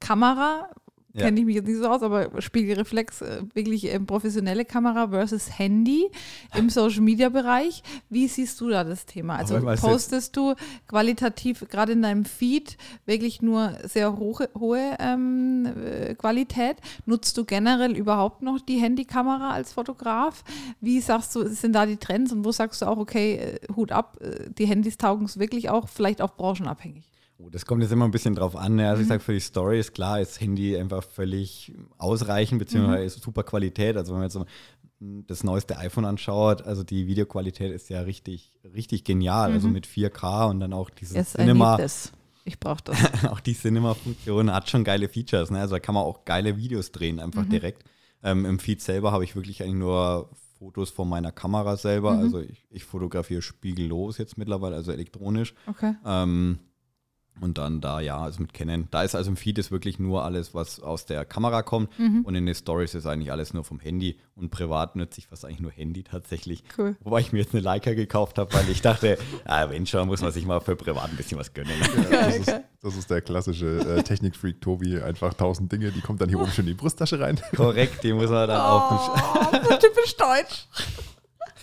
Kamera 0.00 0.70
ja. 1.12 1.24
kenne 1.24 1.40
ich 1.40 1.46
mich 1.46 1.56
jetzt 1.56 1.66
nicht 1.66 1.78
so 1.78 1.88
aus, 1.88 2.02
aber 2.02 2.40
Spiegelreflex, 2.40 3.22
äh, 3.22 3.42
wirklich 3.54 3.92
äh, 3.92 3.98
professionelle 3.98 4.64
Kamera 4.64 5.08
versus 5.08 5.58
Handy 5.58 6.10
im 6.56 6.70
Social 6.70 7.00
Media 7.00 7.28
Bereich. 7.28 7.82
Wie 8.08 8.28
siehst 8.28 8.60
du 8.60 8.68
da 8.68 8.84
das 8.84 9.06
Thema? 9.06 9.36
Also 9.36 9.58
postest 9.60 10.36
du 10.36 10.54
qualitativ 10.86 11.66
gerade 11.68 11.92
in 11.92 12.02
deinem 12.02 12.24
Feed 12.24 12.76
wirklich 13.06 13.42
nur 13.42 13.76
sehr 13.84 14.16
hohe, 14.16 14.48
hohe 14.58 14.96
ähm, 15.00 15.66
äh, 15.84 16.14
Qualität? 16.14 16.76
Nutzt 17.06 17.36
du 17.36 17.44
generell 17.44 17.96
überhaupt 17.96 18.42
noch 18.42 18.60
die 18.60 18.78
Handykamera 18.78 19.50
als 19.52 19.72
Fotograf? 19.72 20.44
Wie 20.80 21.00
sagst 21.00 21.34
du, 21.34 21.48
sind 21.48 21.74
da 21.74 21.86
die 21.86 21.96
Trends 21.96 22.32
und 22.32 22.44
wo 22.44 22.52
sagst 22.52 22.82
du 22.82 22.86
auch, 22.86 22.98
okay, 22.98 23.58
Hut 23.74 23.92
ab, 23.92 24.18
die 24.58 24.66
Handys 24.66 24.96
taugen 24.96 25.26
es 25.26 25.38
wirklich 25.38 25.70
auch, 25.70 25.88
vielleicht 25.88 26.22
auch 26.22 26.36
branchenabhängig? 26.36 27.09
Oh, 27.42 27.48
das 27.50 27.64
kommt 27.64 27.82
jetzt 27.82 27.90
immer 27.92 28.04
ein 28.04 28.10
bisschen 28.10 28.34
drauf 28.34 28.54
an. 28.56 28.74
Ne? 28.76 28.88
Also 28.88 28.98
Mhm. 28.98 29.02
ich 29.02 29.08
sage, 29.08 29.20
für 29.22 29.32
die 29.32 29.40
Story 29.40 29.78
ist 29.80 29.94
klar, 29.94 30.20
ist 30.20 30.40
Handy 30.40 30.76
einfach 30.76 31.02
völlig 31.02 31.72
ausreichend, 31.98 32.58
beziehungsweise 32.58 33.00
Mhm. 33.00 33.06
ist 33.06 33.22
super 33.22 33.42
Qualität. 33.44 33.96
Also 33.96 34.12
wenn 34.12 34.18
man 34.20 34.26
jetzt 34.26 34.34
so 34.34 34.44
das 35.26 35.44
neueste 35.44 35.78
iPhone 35.78 36.04
anschaut, 36.04 36.62
also 36.62 36.82
die 36.82 37.06
Videoqualität 37.06 37.72
ist 37.72 37.88
ja 37.88 38.02
richtig, 38.02 38.58
richtig 38.74 39.04
genial. 39.04 39.52
Also 39.52 39.68
Mhm. 39.68 39.72
mit 39.74 39.86
4K 39.86 40.46
und 40.50 40.60
dann 40.60 40.72
auch 40.74 40.90
dieses 40.90 41.16
Yes, 41.16 41.34
I 41.34 41.38
Cinema. 41.38 41.78
Ich 42.44 42.58
brauche 42.60 42.82
das. 42.84 42.96
auch 43.32 43.40
die 43.40 43.54
Cinema-Funktion 43.54 44.52
hat 44.52 44.68
schon 44.68 44.84
geile 44.84 45.08
Features. 45.08 45.50
Ne? 45.50 45.60
Also 45.60 45.76
da 45.76 45.80
kann 45.80 45.94
man 45.94 46.04
auch 46.04 46.24
geile 46.26 46.56
Videos 46.58 46.92
drehen, 46.92 47.20
einfach 47.20 47.44
Mhm. 47.44 47.50
direkt. 47.50 47.84
Ähm, 48.22 48.44
Im 48.44 48.58
Feed 48.58 48.82
selber 48.82 49.12
habe 49.12 49.24
ich 49.24 49.34
wirklich 49.34 49.62
eigentlich 49.62 49.76
nur 49.76 50.28
Fotos 50.58 50.90
von 50.90 51.08
meiner 51.08 51.32
Kamera 51.32 51.76
selber. 51.78 52.12
Mhm. 52.16 52.20
Also 52.20 52.40
ich, 52.40 52.66
ich 52.70 52.84
fotografiere 52.84 53.40
spiegellos 53.40 54.18
jetzt 54.18 54.36
mittlerweile, 54.36 54.76
also 54.76 54.92
elektronisch. 54.92 55.54
Okay. 55.66 55.94
Ähm, 56.04 56.58
und 57.40 57.56
dann 57.56 57.80
da, 57.80 58.00
ja, 58.00 58.18
also 58.18 58.42
mit 58.42 58.52
Canon. 58.52 58.88
Da 58.90 59.02
ist 59.02 59.14
also 59.14 59.30
im 59.30 59.36
Feed 59.36 59.58
ist 59.58 59.70
wirklich 59.70 59.98
nur 59.98 60.24
alles, 60.24 60.54
was 60.54 60.80
aus 60.80 61.06
der 61.06 61.24
Kamera 61.24 61.62
kommt. 61.62 61.98
Mhm. 61.98 62.22
Und 62.22 62.34
in 62.34 62.44
den 62.44 62.54
Stories 62.54 62.94
ist 62.94 63.06
eigentlich 63.06 63.32
alles 63.32 63.54
nur 63.54 63.64
vom 63.64 63.80
Handy. 63.80 64.18
Und 64.34 64.50
privat 64.50 64.96
nutze 64.96 65.20
ich 65.20 65.26
fast 65.26 65.44
eigentlich 65.44 65.60
nur 65.60 65.70
Handy 65.70 66.02
tatsächlich. 66.02 66.62
Cool. 66.76 66.96
Wobei 67.00 67.20
ich 67.20 67.32
mir 67.32 67.38
jetzt 67.38 67.54
eine 67.54 67.62
Leica 67.62 67.94
gekauft 67.94 68.38
habe, 68.38 68.52
weil 68.52 68.68
ich 68.68 68.82
dachte, 68.82 69.16
ja, 69.46 69.70
wenn 69.70 69.86
schon, 69.86 70.06
muss 70.06 70.20
man 70.20 70.32
sich 70.32 70.44
mal 70.44 70.60
für 70.60 70.76
privat 70.76 71.10
ein 71.10 71.16
bisschen 71.16 71.38
was 71.38 71.54
gönnen. 71.54 71.72
Ja, 72.10 72.26
das, 72.26 72.36
ist, 72.36 72.60
das 72.82 72.96
ist 72.96 73.10
der 73.10 73.22
klassische 73.22 73.78
äh, 73.78 74.02
Technikfreak 74.02 74.60
Tobi. 74.60 75.00
Einfach 75.00 75.32
tausend 75.32 75.72
Dinge, 75.72 75.92
die 75.92 76.00
kommt 76.00 76.20
dann 76.20 76.28
hier 76.28 76.40
oben 76.40 76.50
schon 76.50 76.64
in 76.66 76.72
die 76.72 76.74
Brusttasche 76.74 77.20
rein. 77.20 77.40
Korrekt, 77.56 78.04
die 78.04 78.12
muss 78.12 78.28
man 78.28 78.48
dann 78.48 78.60
auch. 78.60 79.16
Oh, 79.16 79.56
so 79.62 79.76
typisch 79.80 80.16
deutsch. 80.16 80.68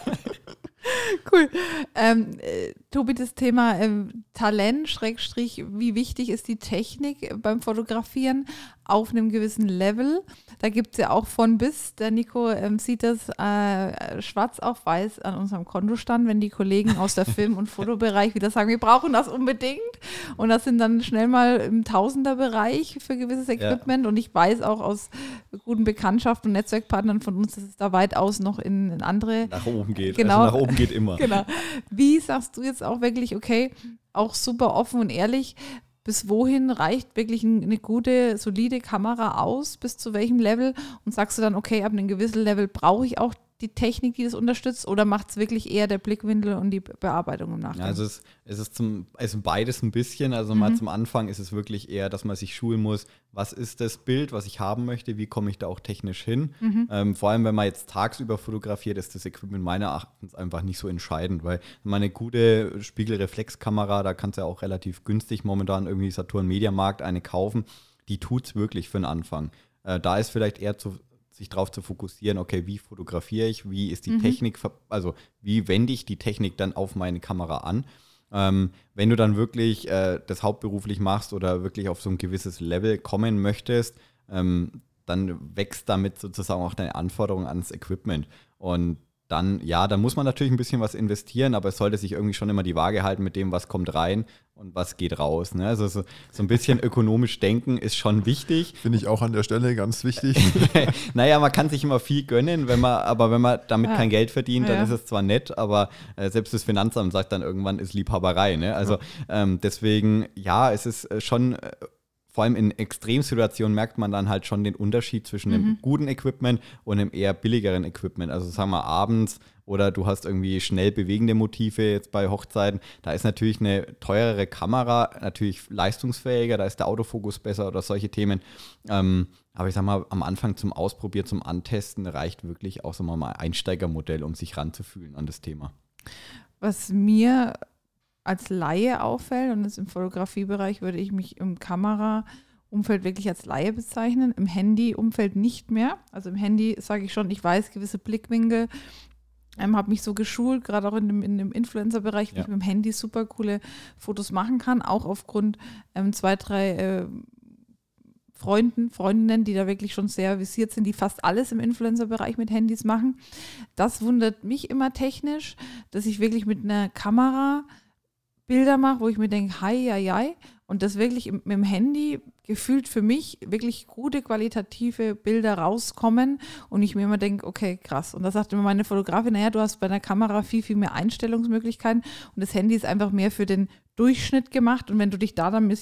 cool. 1.32 1.50
Ähm, 1.96 2.32
äh, 2.40 2.74
Tobi, 2.92 3.14
das 3.14 3.36
Thema 3.36 3.80
ähm, 3.80 4.24
Talent, 4.34 4.90
Schrägstrich, 4.90 5.64
wie 5.70 5.96
wichtig 5.96 6.30
ist 6.30 6.48
die 6.48 6.58
Technik 6.58 7.34
beim 7.42 7.62
Fotografieren 7.62 8.46
auf 8.88 9.12
einem 9.12 9.30
gewissen 9.30 9.68
Level? 9.68 10.22
Da 10.60 10.70
gibt 10.70 10.94
es 10.94 10.98
ja 10.98 11.12
auch 11.12 11.28
von 11.28 11.58
bis. 11.58 11.94
Der 11.96 12.12
Nico 12.12 12.50
ähm, 12.50 12.80
sieht 12.80 13.04
das 13.04 13.30
äh, 13.38 14.22
schwarz 14.22 14.60
auf 14.60 14.86
weiß 14.86 15.20
an 15.20 15.36
unserem 15.36 15.66
Kontostand, 15.66 16.28
wenn 16.28 16.40
die 16.40 16.50
Kollegen 16.50 16.98
aus 16.98 17.16
der 17.16 17.26
Film- 17.26 17.58
und 17.58 17.68
Fotobereich 17.68 18.34
wieder 18.34 18.50
sagen, 18.50 18.70
wir 18.70 18.80
brauchen 18.80 19.14
das 19.14 19.28
unbedingt. 19.28 19.80
Und 20.38 20.50
das 20.50 20.64
sind 20.64 20.78
dann 20.78 21.02
schnell 21.02 21.28
mal 21.28 21.58
im 21.58 21.84
Tausenderbereich 21.84 22.98
für 23.00 23.18
gewisses 23.18 23.50
Equipment. 23.50 24.08
Und 24.08 24.18
ich 24.18 24.34
weiß 24.34 24.62
auch 24.62 24.82
aus 24.82 25.10
guten 25.64 25.84
Bekanntschaften 25.84 26.50
und 26.50 26.54
Netzwerkpartnern 26.54 27.22
von 27.22 27.36
uns, 27.36 27.56
dass 27.56 27.64
es 27.64 27.76
da 27.76 27.92
weitaus 27.92 28.40
noch 28.40 28.60
in, 28.60 28.92
in 28.92 29.02
andere 29.02 29.48
Nach 29.50 29.66
oben 29.66 29.94
geht. 29.94 30.16
Genau. 30.18 30.42
Also 30.42 30.56
nach 30.56 30.62
oben 30.62 30.76
geht 30.76 30.92
immer. 30.92 31.18
Genau. 31.28 31.46
Wie 31.90 32.20
sagst 32.20 32.56
du 32.56 32.62
jetzt 32.62 32.84
auch 32.84 33.02
wirklich, 33.02 33.36
okay, 33.36 33.72
auch 34.14 34.34
super 34.34 34.74
offen 34.74 35.00
und 35.00 35.10
ehrlich, 35.10 35.56
bis 36.08 36.30
wohin 36.30 36.70
reicht 36.72 37.18
wirklich 37.18 37.44
ein- 37.44 37.62
eine 37.64 37.78
gute, 37.78 38.38
solide 38.38 38.80
Kamera 38.80 39.42
aus, 39.42 39.76
bis 39.76 39.98
zu 39.98 40.14
welchem 40.14 40.40
Level? 40.40 40.74
Und 41.06 41.14
sagst 41.14 41.38
du 41.38 41.42
dann, 41.42 41.54
okay, 41.54 41.84
ab 41.84 41.92
einem 41.92 42.08
gewissen 42.08 42.44
Level 42.44 42.70
brauche 42.70 43.06
ich 43.06 43.18
auch 43.20 43.34
die 43.62 43.70
Technik, 43.70 44.16
die 44.16 44.24
das 44.24 44.36
unterstützt, 44.36 44.88
oder 44.88 45.04
macht 45.04 45.32
es 45.32 45.38
wirklich 45.38 45.72
eher 45.72 45.88
der 45.88 45.98
Blickwinkel 45.98 46.54
und 46.54 46.70
die 46.70 46.80
Be- 46.80 46.94
Bearbeitung 47.00 47.54
im 47.56 47.60
Nachgang? 47.60 47.80
Ja, 47.82 47.86
also 47.86 48.04
es, 48.04 48.22
es 48.46 48.60
ist 48.60 48.76
zum, 48.76 49.08
es 49.18 49.34
ist 49.34 49.42
beides 49.42 49.82
ein 49.82 49.92
bisschen. 49.92 50.34
Also 50.34 50.54
mal 50.54 50.76
zum 50.76 50.88
Anfang 50.88 51.28
ist 51.28 51.40
es 51.40 51.52
wirklich 51.52 51.90
eher, 51.90 52.10
dass 52.10 52.24
man 52.24 52.36
sich 52.36 52.56
schulen 52.56 52.82
muss, 52.82 53.08
was 53.32 53.54
ist 53.54 53.82
das 53.82 53.98
Bild, 53.98 54.32
was 54.32 54.46
ich 54.46 54.60
haben 54.60 54.86
möchte, 54.86 55.18
wie 55.18 55.26
komme 55.26 55.50
ich 55.50 55.58
da 55.58 55.68
auch 55.68 55.80
technisch 55.80 56.24
hin. 56.24 56.54
Ähm, 56.92 57.16
vor 57.16 57.32
allem, 57.32 57.46
wenn 57.46 57.56
man 57.56 57.66
jetzt 57.66 57.90
tagsüber 57.90 58.38
fotografiert, 58.38 58.98
ist 58.98 59.16
das 59.16 59.26
Equipment 59.26 59.64
meiner 59.64 59.88
Erachtens 59.88 60.36
einfach 60.36 60.62
nicht 60.62 60.78
so 60.78 60.88
entscheidend, 60.88 61.44
weil 61.44 61.60
meine 61.84 62.10
gute 62.10 62.82
Spiegelreflexkamera, 62.82 64.04
da 64.04 64.14
kannst 64.14 64.38
du 64.38 64.42
ja 64.42 64.46
auch 64.46 64.62
relativ 64.62 65.04
günstig 65.04 65.44
momentan 65.44 65.88
irgendwie 65.88 66.12
Saturn 66.12 66.48
Mediamarkt 66.48 67.02
eine 67.02 67.22
kaufen, 67.22 67.66
die 68.08 68.20
tut 68.20 68.46
es 68.46 68.56
wirklich 68.56 68.90
für 68.90 69.00
den 69.00 69.06
Anfang. 69.06 69.52
Äh, 69.84 70.00
da 70.00 70.18
ist 70.18 70.30
vielleicht 70.30 70.60
eher 70.60 70.78
zu, 70.78 70.98
sich 71.38 71.50
darauf 71.50 71.72
zu 71.72 71.82
fokussieren, 71.82 72.38
okay, 72.38 72.66
wie 72.66 72.78
fotografiere 72.78 73.48
ich, 73.48 73.70
wie 73.70 73.92
ist 73.92 74.06
die 74.06 74.18
Technik, 74.22 74.58
ver- 74.58 74.80
also 74.90 75.14
wie 75.42 75.68
wende 75.68 75.94
ich 75.94 76.06
die 76.06 76.18
Technik 76.18 76.58
dann 76.58 76.74
auf 76.74 76.96
meine 76.96 77.20
Kamera 77.20 77.58
an. 77.58 77.86
Ähm, 78.32 78.72
wenn 78.94 79.10
du 79.10 79.16
dann 79.16 79.38
wirklich 79.38 79.88
äh, 79.90 80.20
das 80.28 80.44
hauptberuflich 80.44 81.00
machst 81.00 81.32
oder 81.32 81.64
wirklich 81.64 81.88
auf 81.88 82.02
so 82.02 82.10
ein 82.10 82.18
gewisses 82.18 82.60
Level 82.60 82.98
kommen 82.98 83.42
möchtest, 83.42 83.96
ähm, 84.30 84.82
dann 85.06 85.56
wächst 85.56 85.88
damit 85.88 86.20
sozusagen 86.20 86.62
auch 86.62 86.74
deine 86.74 86.96
Anforderung 86.96 87.48
ans 87.48 87.72
Equipment. 87.72 88.28
Und 88.58 88.98
dann, 89.30 89.62
ja, 89.66 89.88
da 89.88 89.98
muss 89.98 90.16
man 90.16 90.26
natürlich 90.26 90.52
ein 90.52 90.58
bisschen 90.58 90.82
was 90.82 90.96
investieren, 90.96 91.54
aber 91.54 91.70
es 91.70 91.78
sollte 91.78 91.98
sich 91.98 92.14
irgendwie 92.14 92.34
schon 92.34 92.50
immer 92.50 92.64
die 92.64 92.76
Waage 92.76 93.04
halten 93.04 93.24
mit 93.24 93.36
dem, 93.36 93.52
was 93.52 93.68
kommt 93.68 93.94
rein 93.94 94.26
und 94.58 94.74
was 94.76 94.98
geht 94.98 95.20
raus. 95.20 95.54
Ne? 95.54 95.68
Also 95.68 95.88
so, 95.88 96.04
so 96.32 96.44
ein 96.44 96.48
bisschen 96.48 96.80
ökonomisch 96.80 97.40
denken 97.40 97.78
ist 97.78 97.96
schon 97.96 98.26
wichtig. 98.26 98.74
Finde 98.82 98.98
ich 98.98 99.08
auch 99.08 99.22
an 99.22 99.32
der 99.34 99.44
Stelle 99.44 99.76
ganz 99.76 100.04
wichtig. 100.04 100.38
naja, 101.14 101.40
man 101.40 101.52
kann 101.52 101.70
sich 101.70 101.84
immer 101.84 102.00
viel 102.00 102.24
gönnen, 102.26 102.68
wenn 102.68 102.80
man, 102.80 103.02
aber 103.04 103.30
wenn 103.32 103.42
man 103.42 103.60
damit 103.68 103.92
Ja. 103.92 103.98
kein 103.98 104.10
Geld 104.10 104.32
verdient, 104.32 104.68
dann 104.68 104.78
Ja. 104.78 104.84
ist 104.84 104.90
es 104.90 105.06
zwar 105.06 105.22
nett, 105.22 105.58
aber 105.58 105.90
äh, 106.16 106.30
selbst 106.30 106.54
das 106.54 106.64
Finanzamt 106.64 107.14
sagt 107.14 107.32
dann 107.32 107.42
irgendwann, 107.42 107.80
ist 107.80 107.94
Liebhaberei. 107.94 108.56
Ne? 108.56 108.76
Also 108.76 108.98
ähm, 109.30 109.60
deswegen, 109.62 110.26
ja, 110.36 110.72
es 110.72 110.86
ist 110.86 111.06
äh, 111.06 111.22
schon, 111.22 111.54
äh, 111.54 111.72
vor 112.38 112.44
allem 112.44 112.56
in 112.56 112.70
Extremsituationen 112.70 113.74
merkt 113.74 113.98
man 113.98 114.12
dann 114.12 114.30
halt 114.30 114.46
schon 114.46 114.64
den 114.64 114.76
Unterschied 114.76 115.26
zwischen 115.26 115.52
dem 115.52 115.80
guten 115.82 116.08
Equipment 116.08 116.62
und 116.84 117.00
dem 117.00 117.10
eher 117.12 117.34
billigeren 117.34 117.84
Equipment. 117.84 118.32
Also 118.32 118.48
sagen 118.48 118.70
wir 118.70 118.84
abends 118.84 119.40
oder 119.66 119.90
du 119.90 120.06
hast 120.06 120.26
irgendwie 120.26 120.62
schnell 120.62 120.92
bewegende 120.92 121.34
Motive 121.34 121.82
jetzt 121.82 122.12
bei 122.12 122.30
Hochzeiten, 122.30 122.80
da 123.02 123.14
ist 123.14 123.24
natürlich 123.24 123.60
eine 123.60 124.00
teurere 124.00 124.46
Kamera 124.46 125.10
natürlich 125.20 125.68
leistungsfähiger, 125.72 126.60
da 126.60 126.66
ist 126.66 126.76
der 126.76 126.88
Autofokus 126.88 127.40
besser 127.40 127.68
oder 127.68 127.82
solche 127.82 128.10
Themen. 128.10 128.42
Ähm, 128.88 129.30
aber 129.56 129.70
ich 129.70 129.74
sag 129.74 129.82
mal, 129.82 130.06
am 130.12 130.22
Anfang 130.22 130.58
zum 130.58 130.72
Ausprobieren, 130.72 131.26
zum 131.26 131.42
Antesten 131.42 132.06
reicht 132.06 132.44
wirklich 132.44 132.86
auch 132.86 132.94
so 132.94 133.04
mal 133.04 133.16
ein 133.16 133.36
Einsteigermodell, 133.36 134.24
um 134.24 134.36
sich 134.36 134.58
ranzufühlen 134.58 135.16
an 135.16 135.26
das 135.26 135.42
Thema. 135.42 135.74
Was 136.60 136.90
mir 136.90 137.54
als 138.28 138.50
Laie 138.50 139.02
auffällt, 139.02 139.52
und 139.54 139.64
das 139.64 139.78
im 139.78 139.88
Fotografiebereich 139.88 140.82
würde 140.82 140.98
ich 140.98 141.12
mich 141.12 141.38
im 141.38 141.60
Kameraumfeld 141.60 143.04
wirklich 143.04 143.28
als 143.30 143.46
Laie 143.46 143.74
bezeichnen, 143.74 144.34
im 144.38 144.46
Handy-Umfeld 144.46 145.36
nicht 145.36 145.72
mehr. 145.72 145.98
Also 146.12 146.30
im 146.30 146.36
Handy 146.36 146.76
sage 146.80 147.06
ich 147.06 147.14
schon, 147.14 147.32
ich 147.32 147.44
weiß 147.44 147.72
gewisse 147.72 147.98
Blickwinkel, 147.98 148.68
ähm, 149.60 149.76
habe 149.76 149.90
mich 149.90 150.04
so 150.04 150.14
geschult, 150.14 150.64
gerade 150.64 150.88
auch 150.88 150.96
in 150.96 151.08
dem, 151.08 151.22
in 151.24 151.38
dem 151.38 151.52
Influencer-Bereich, 151.52 152.32
wie 152.34 152.36
Ja. 152.36 152.42
ich 152.44 152.48
mit 152.48 152.62
dem 152.62 152.66
Handy 152.66 152.92
super 152.92 153.26
coole 153.26 153.60
Fotos 153.98 154.32
machen 154.32 154.60
kann, 154.60 154.82
auch 154.84 155.06
aufgrund 155.06 155.58
ähm, 155.96 156.14
zwei, 156.14 156.36
drei 156.36 156.72
äh, 156.76 157.08
Freunden, 158.34 158.92
Freundinnen, 158.92 159.46
die 159.46 159.56
da 159.56 159.66
wirklich 159.66 159.96
schon 159.96 160.10
sehr 160.10 160.40
visiert 160.40 160.72
sind, 160.72 160.84
die 160.84 160.94
fast 160.94 161.24
alles 161.26 161.52
im 161.52 161.60
Influencer-Bereich 161.60 162.38
mit 162.38 162.52
Handys 162.52 162.84
machen. 162.84 163.18
Das 163.76 164.04
wundert 164.04 164.44
mich 164.44 164.70
immer 164.70 164.94
technisch, 164.94 165.56
dass 165.90 166.06
ich 166.06 166.20
wirklich 166.20 166.46
mit 166.46 166.64
einer 166.64 166.88
Kamera 166.90 167.64
Bilder 168.48 168.78
mache, 168.78 169.02
wo 169.02 169.10
ich 169.10 169.18
mir 169.18 169.28
denke, 169.28 169.62
hi, 169.62 169.90
hi, 169.92 170.06
hi, 170.06 170.36
und 170.68 170.82
das 170.82 170.98
wirklich 170.98 171.32
mit 171.32 171.46
dem 171.46 171.64
Handy 171.64 172.20
gefühlt 172.44 172.88
für 172.88 173.02
mich 173.02 173.38
wirklich 173.46 173.88
gute 173.88 174.22
qualitative 174.22 175.16
Bilder 175.16 175.58
rauskommen 175.58 176.40
und 176.70 176.82
ich 176.82 176.96
mir 176.96 177.04
immer 177.04 177.18
denke, 177.18 177.46
okay, 177.46 177.78
krass. 177.78 178.14
Und 178.14 178.24
da 178.24 178.32
sagt 178.32 178.54
immer 178.54 178.62
meine 178.62 178.84
Fotografin, 178.84 179.34
naja, 179.34 179.50
du 179.50 179.60
hast 179.60 179.80
bei 179.80 179.88
einer 179.88 180.00
Kamera 180.00 180.44
viel, 180.44 180.64
viel 180.64 180.76
mehr 180.78 180.94
Einstellungsmöglichkeiten 180.94 182.04
und 182.36 182.42
das 182.42 182.54
Handy 182.54 182.76
ist 182.76 182.86
einfach 182.86 183.12
mehr 183.12 183.32
für 183.32 183.46
den 183.46 183.68
Durchschnitt 183.96 184.52
gemacht 184.52 184.92
und 184.92 185.00
wenn 185.00 185.12
du 185.12 185.18
dich 185.18 185.36
da 185.36 185.52
dann 185.52 185.74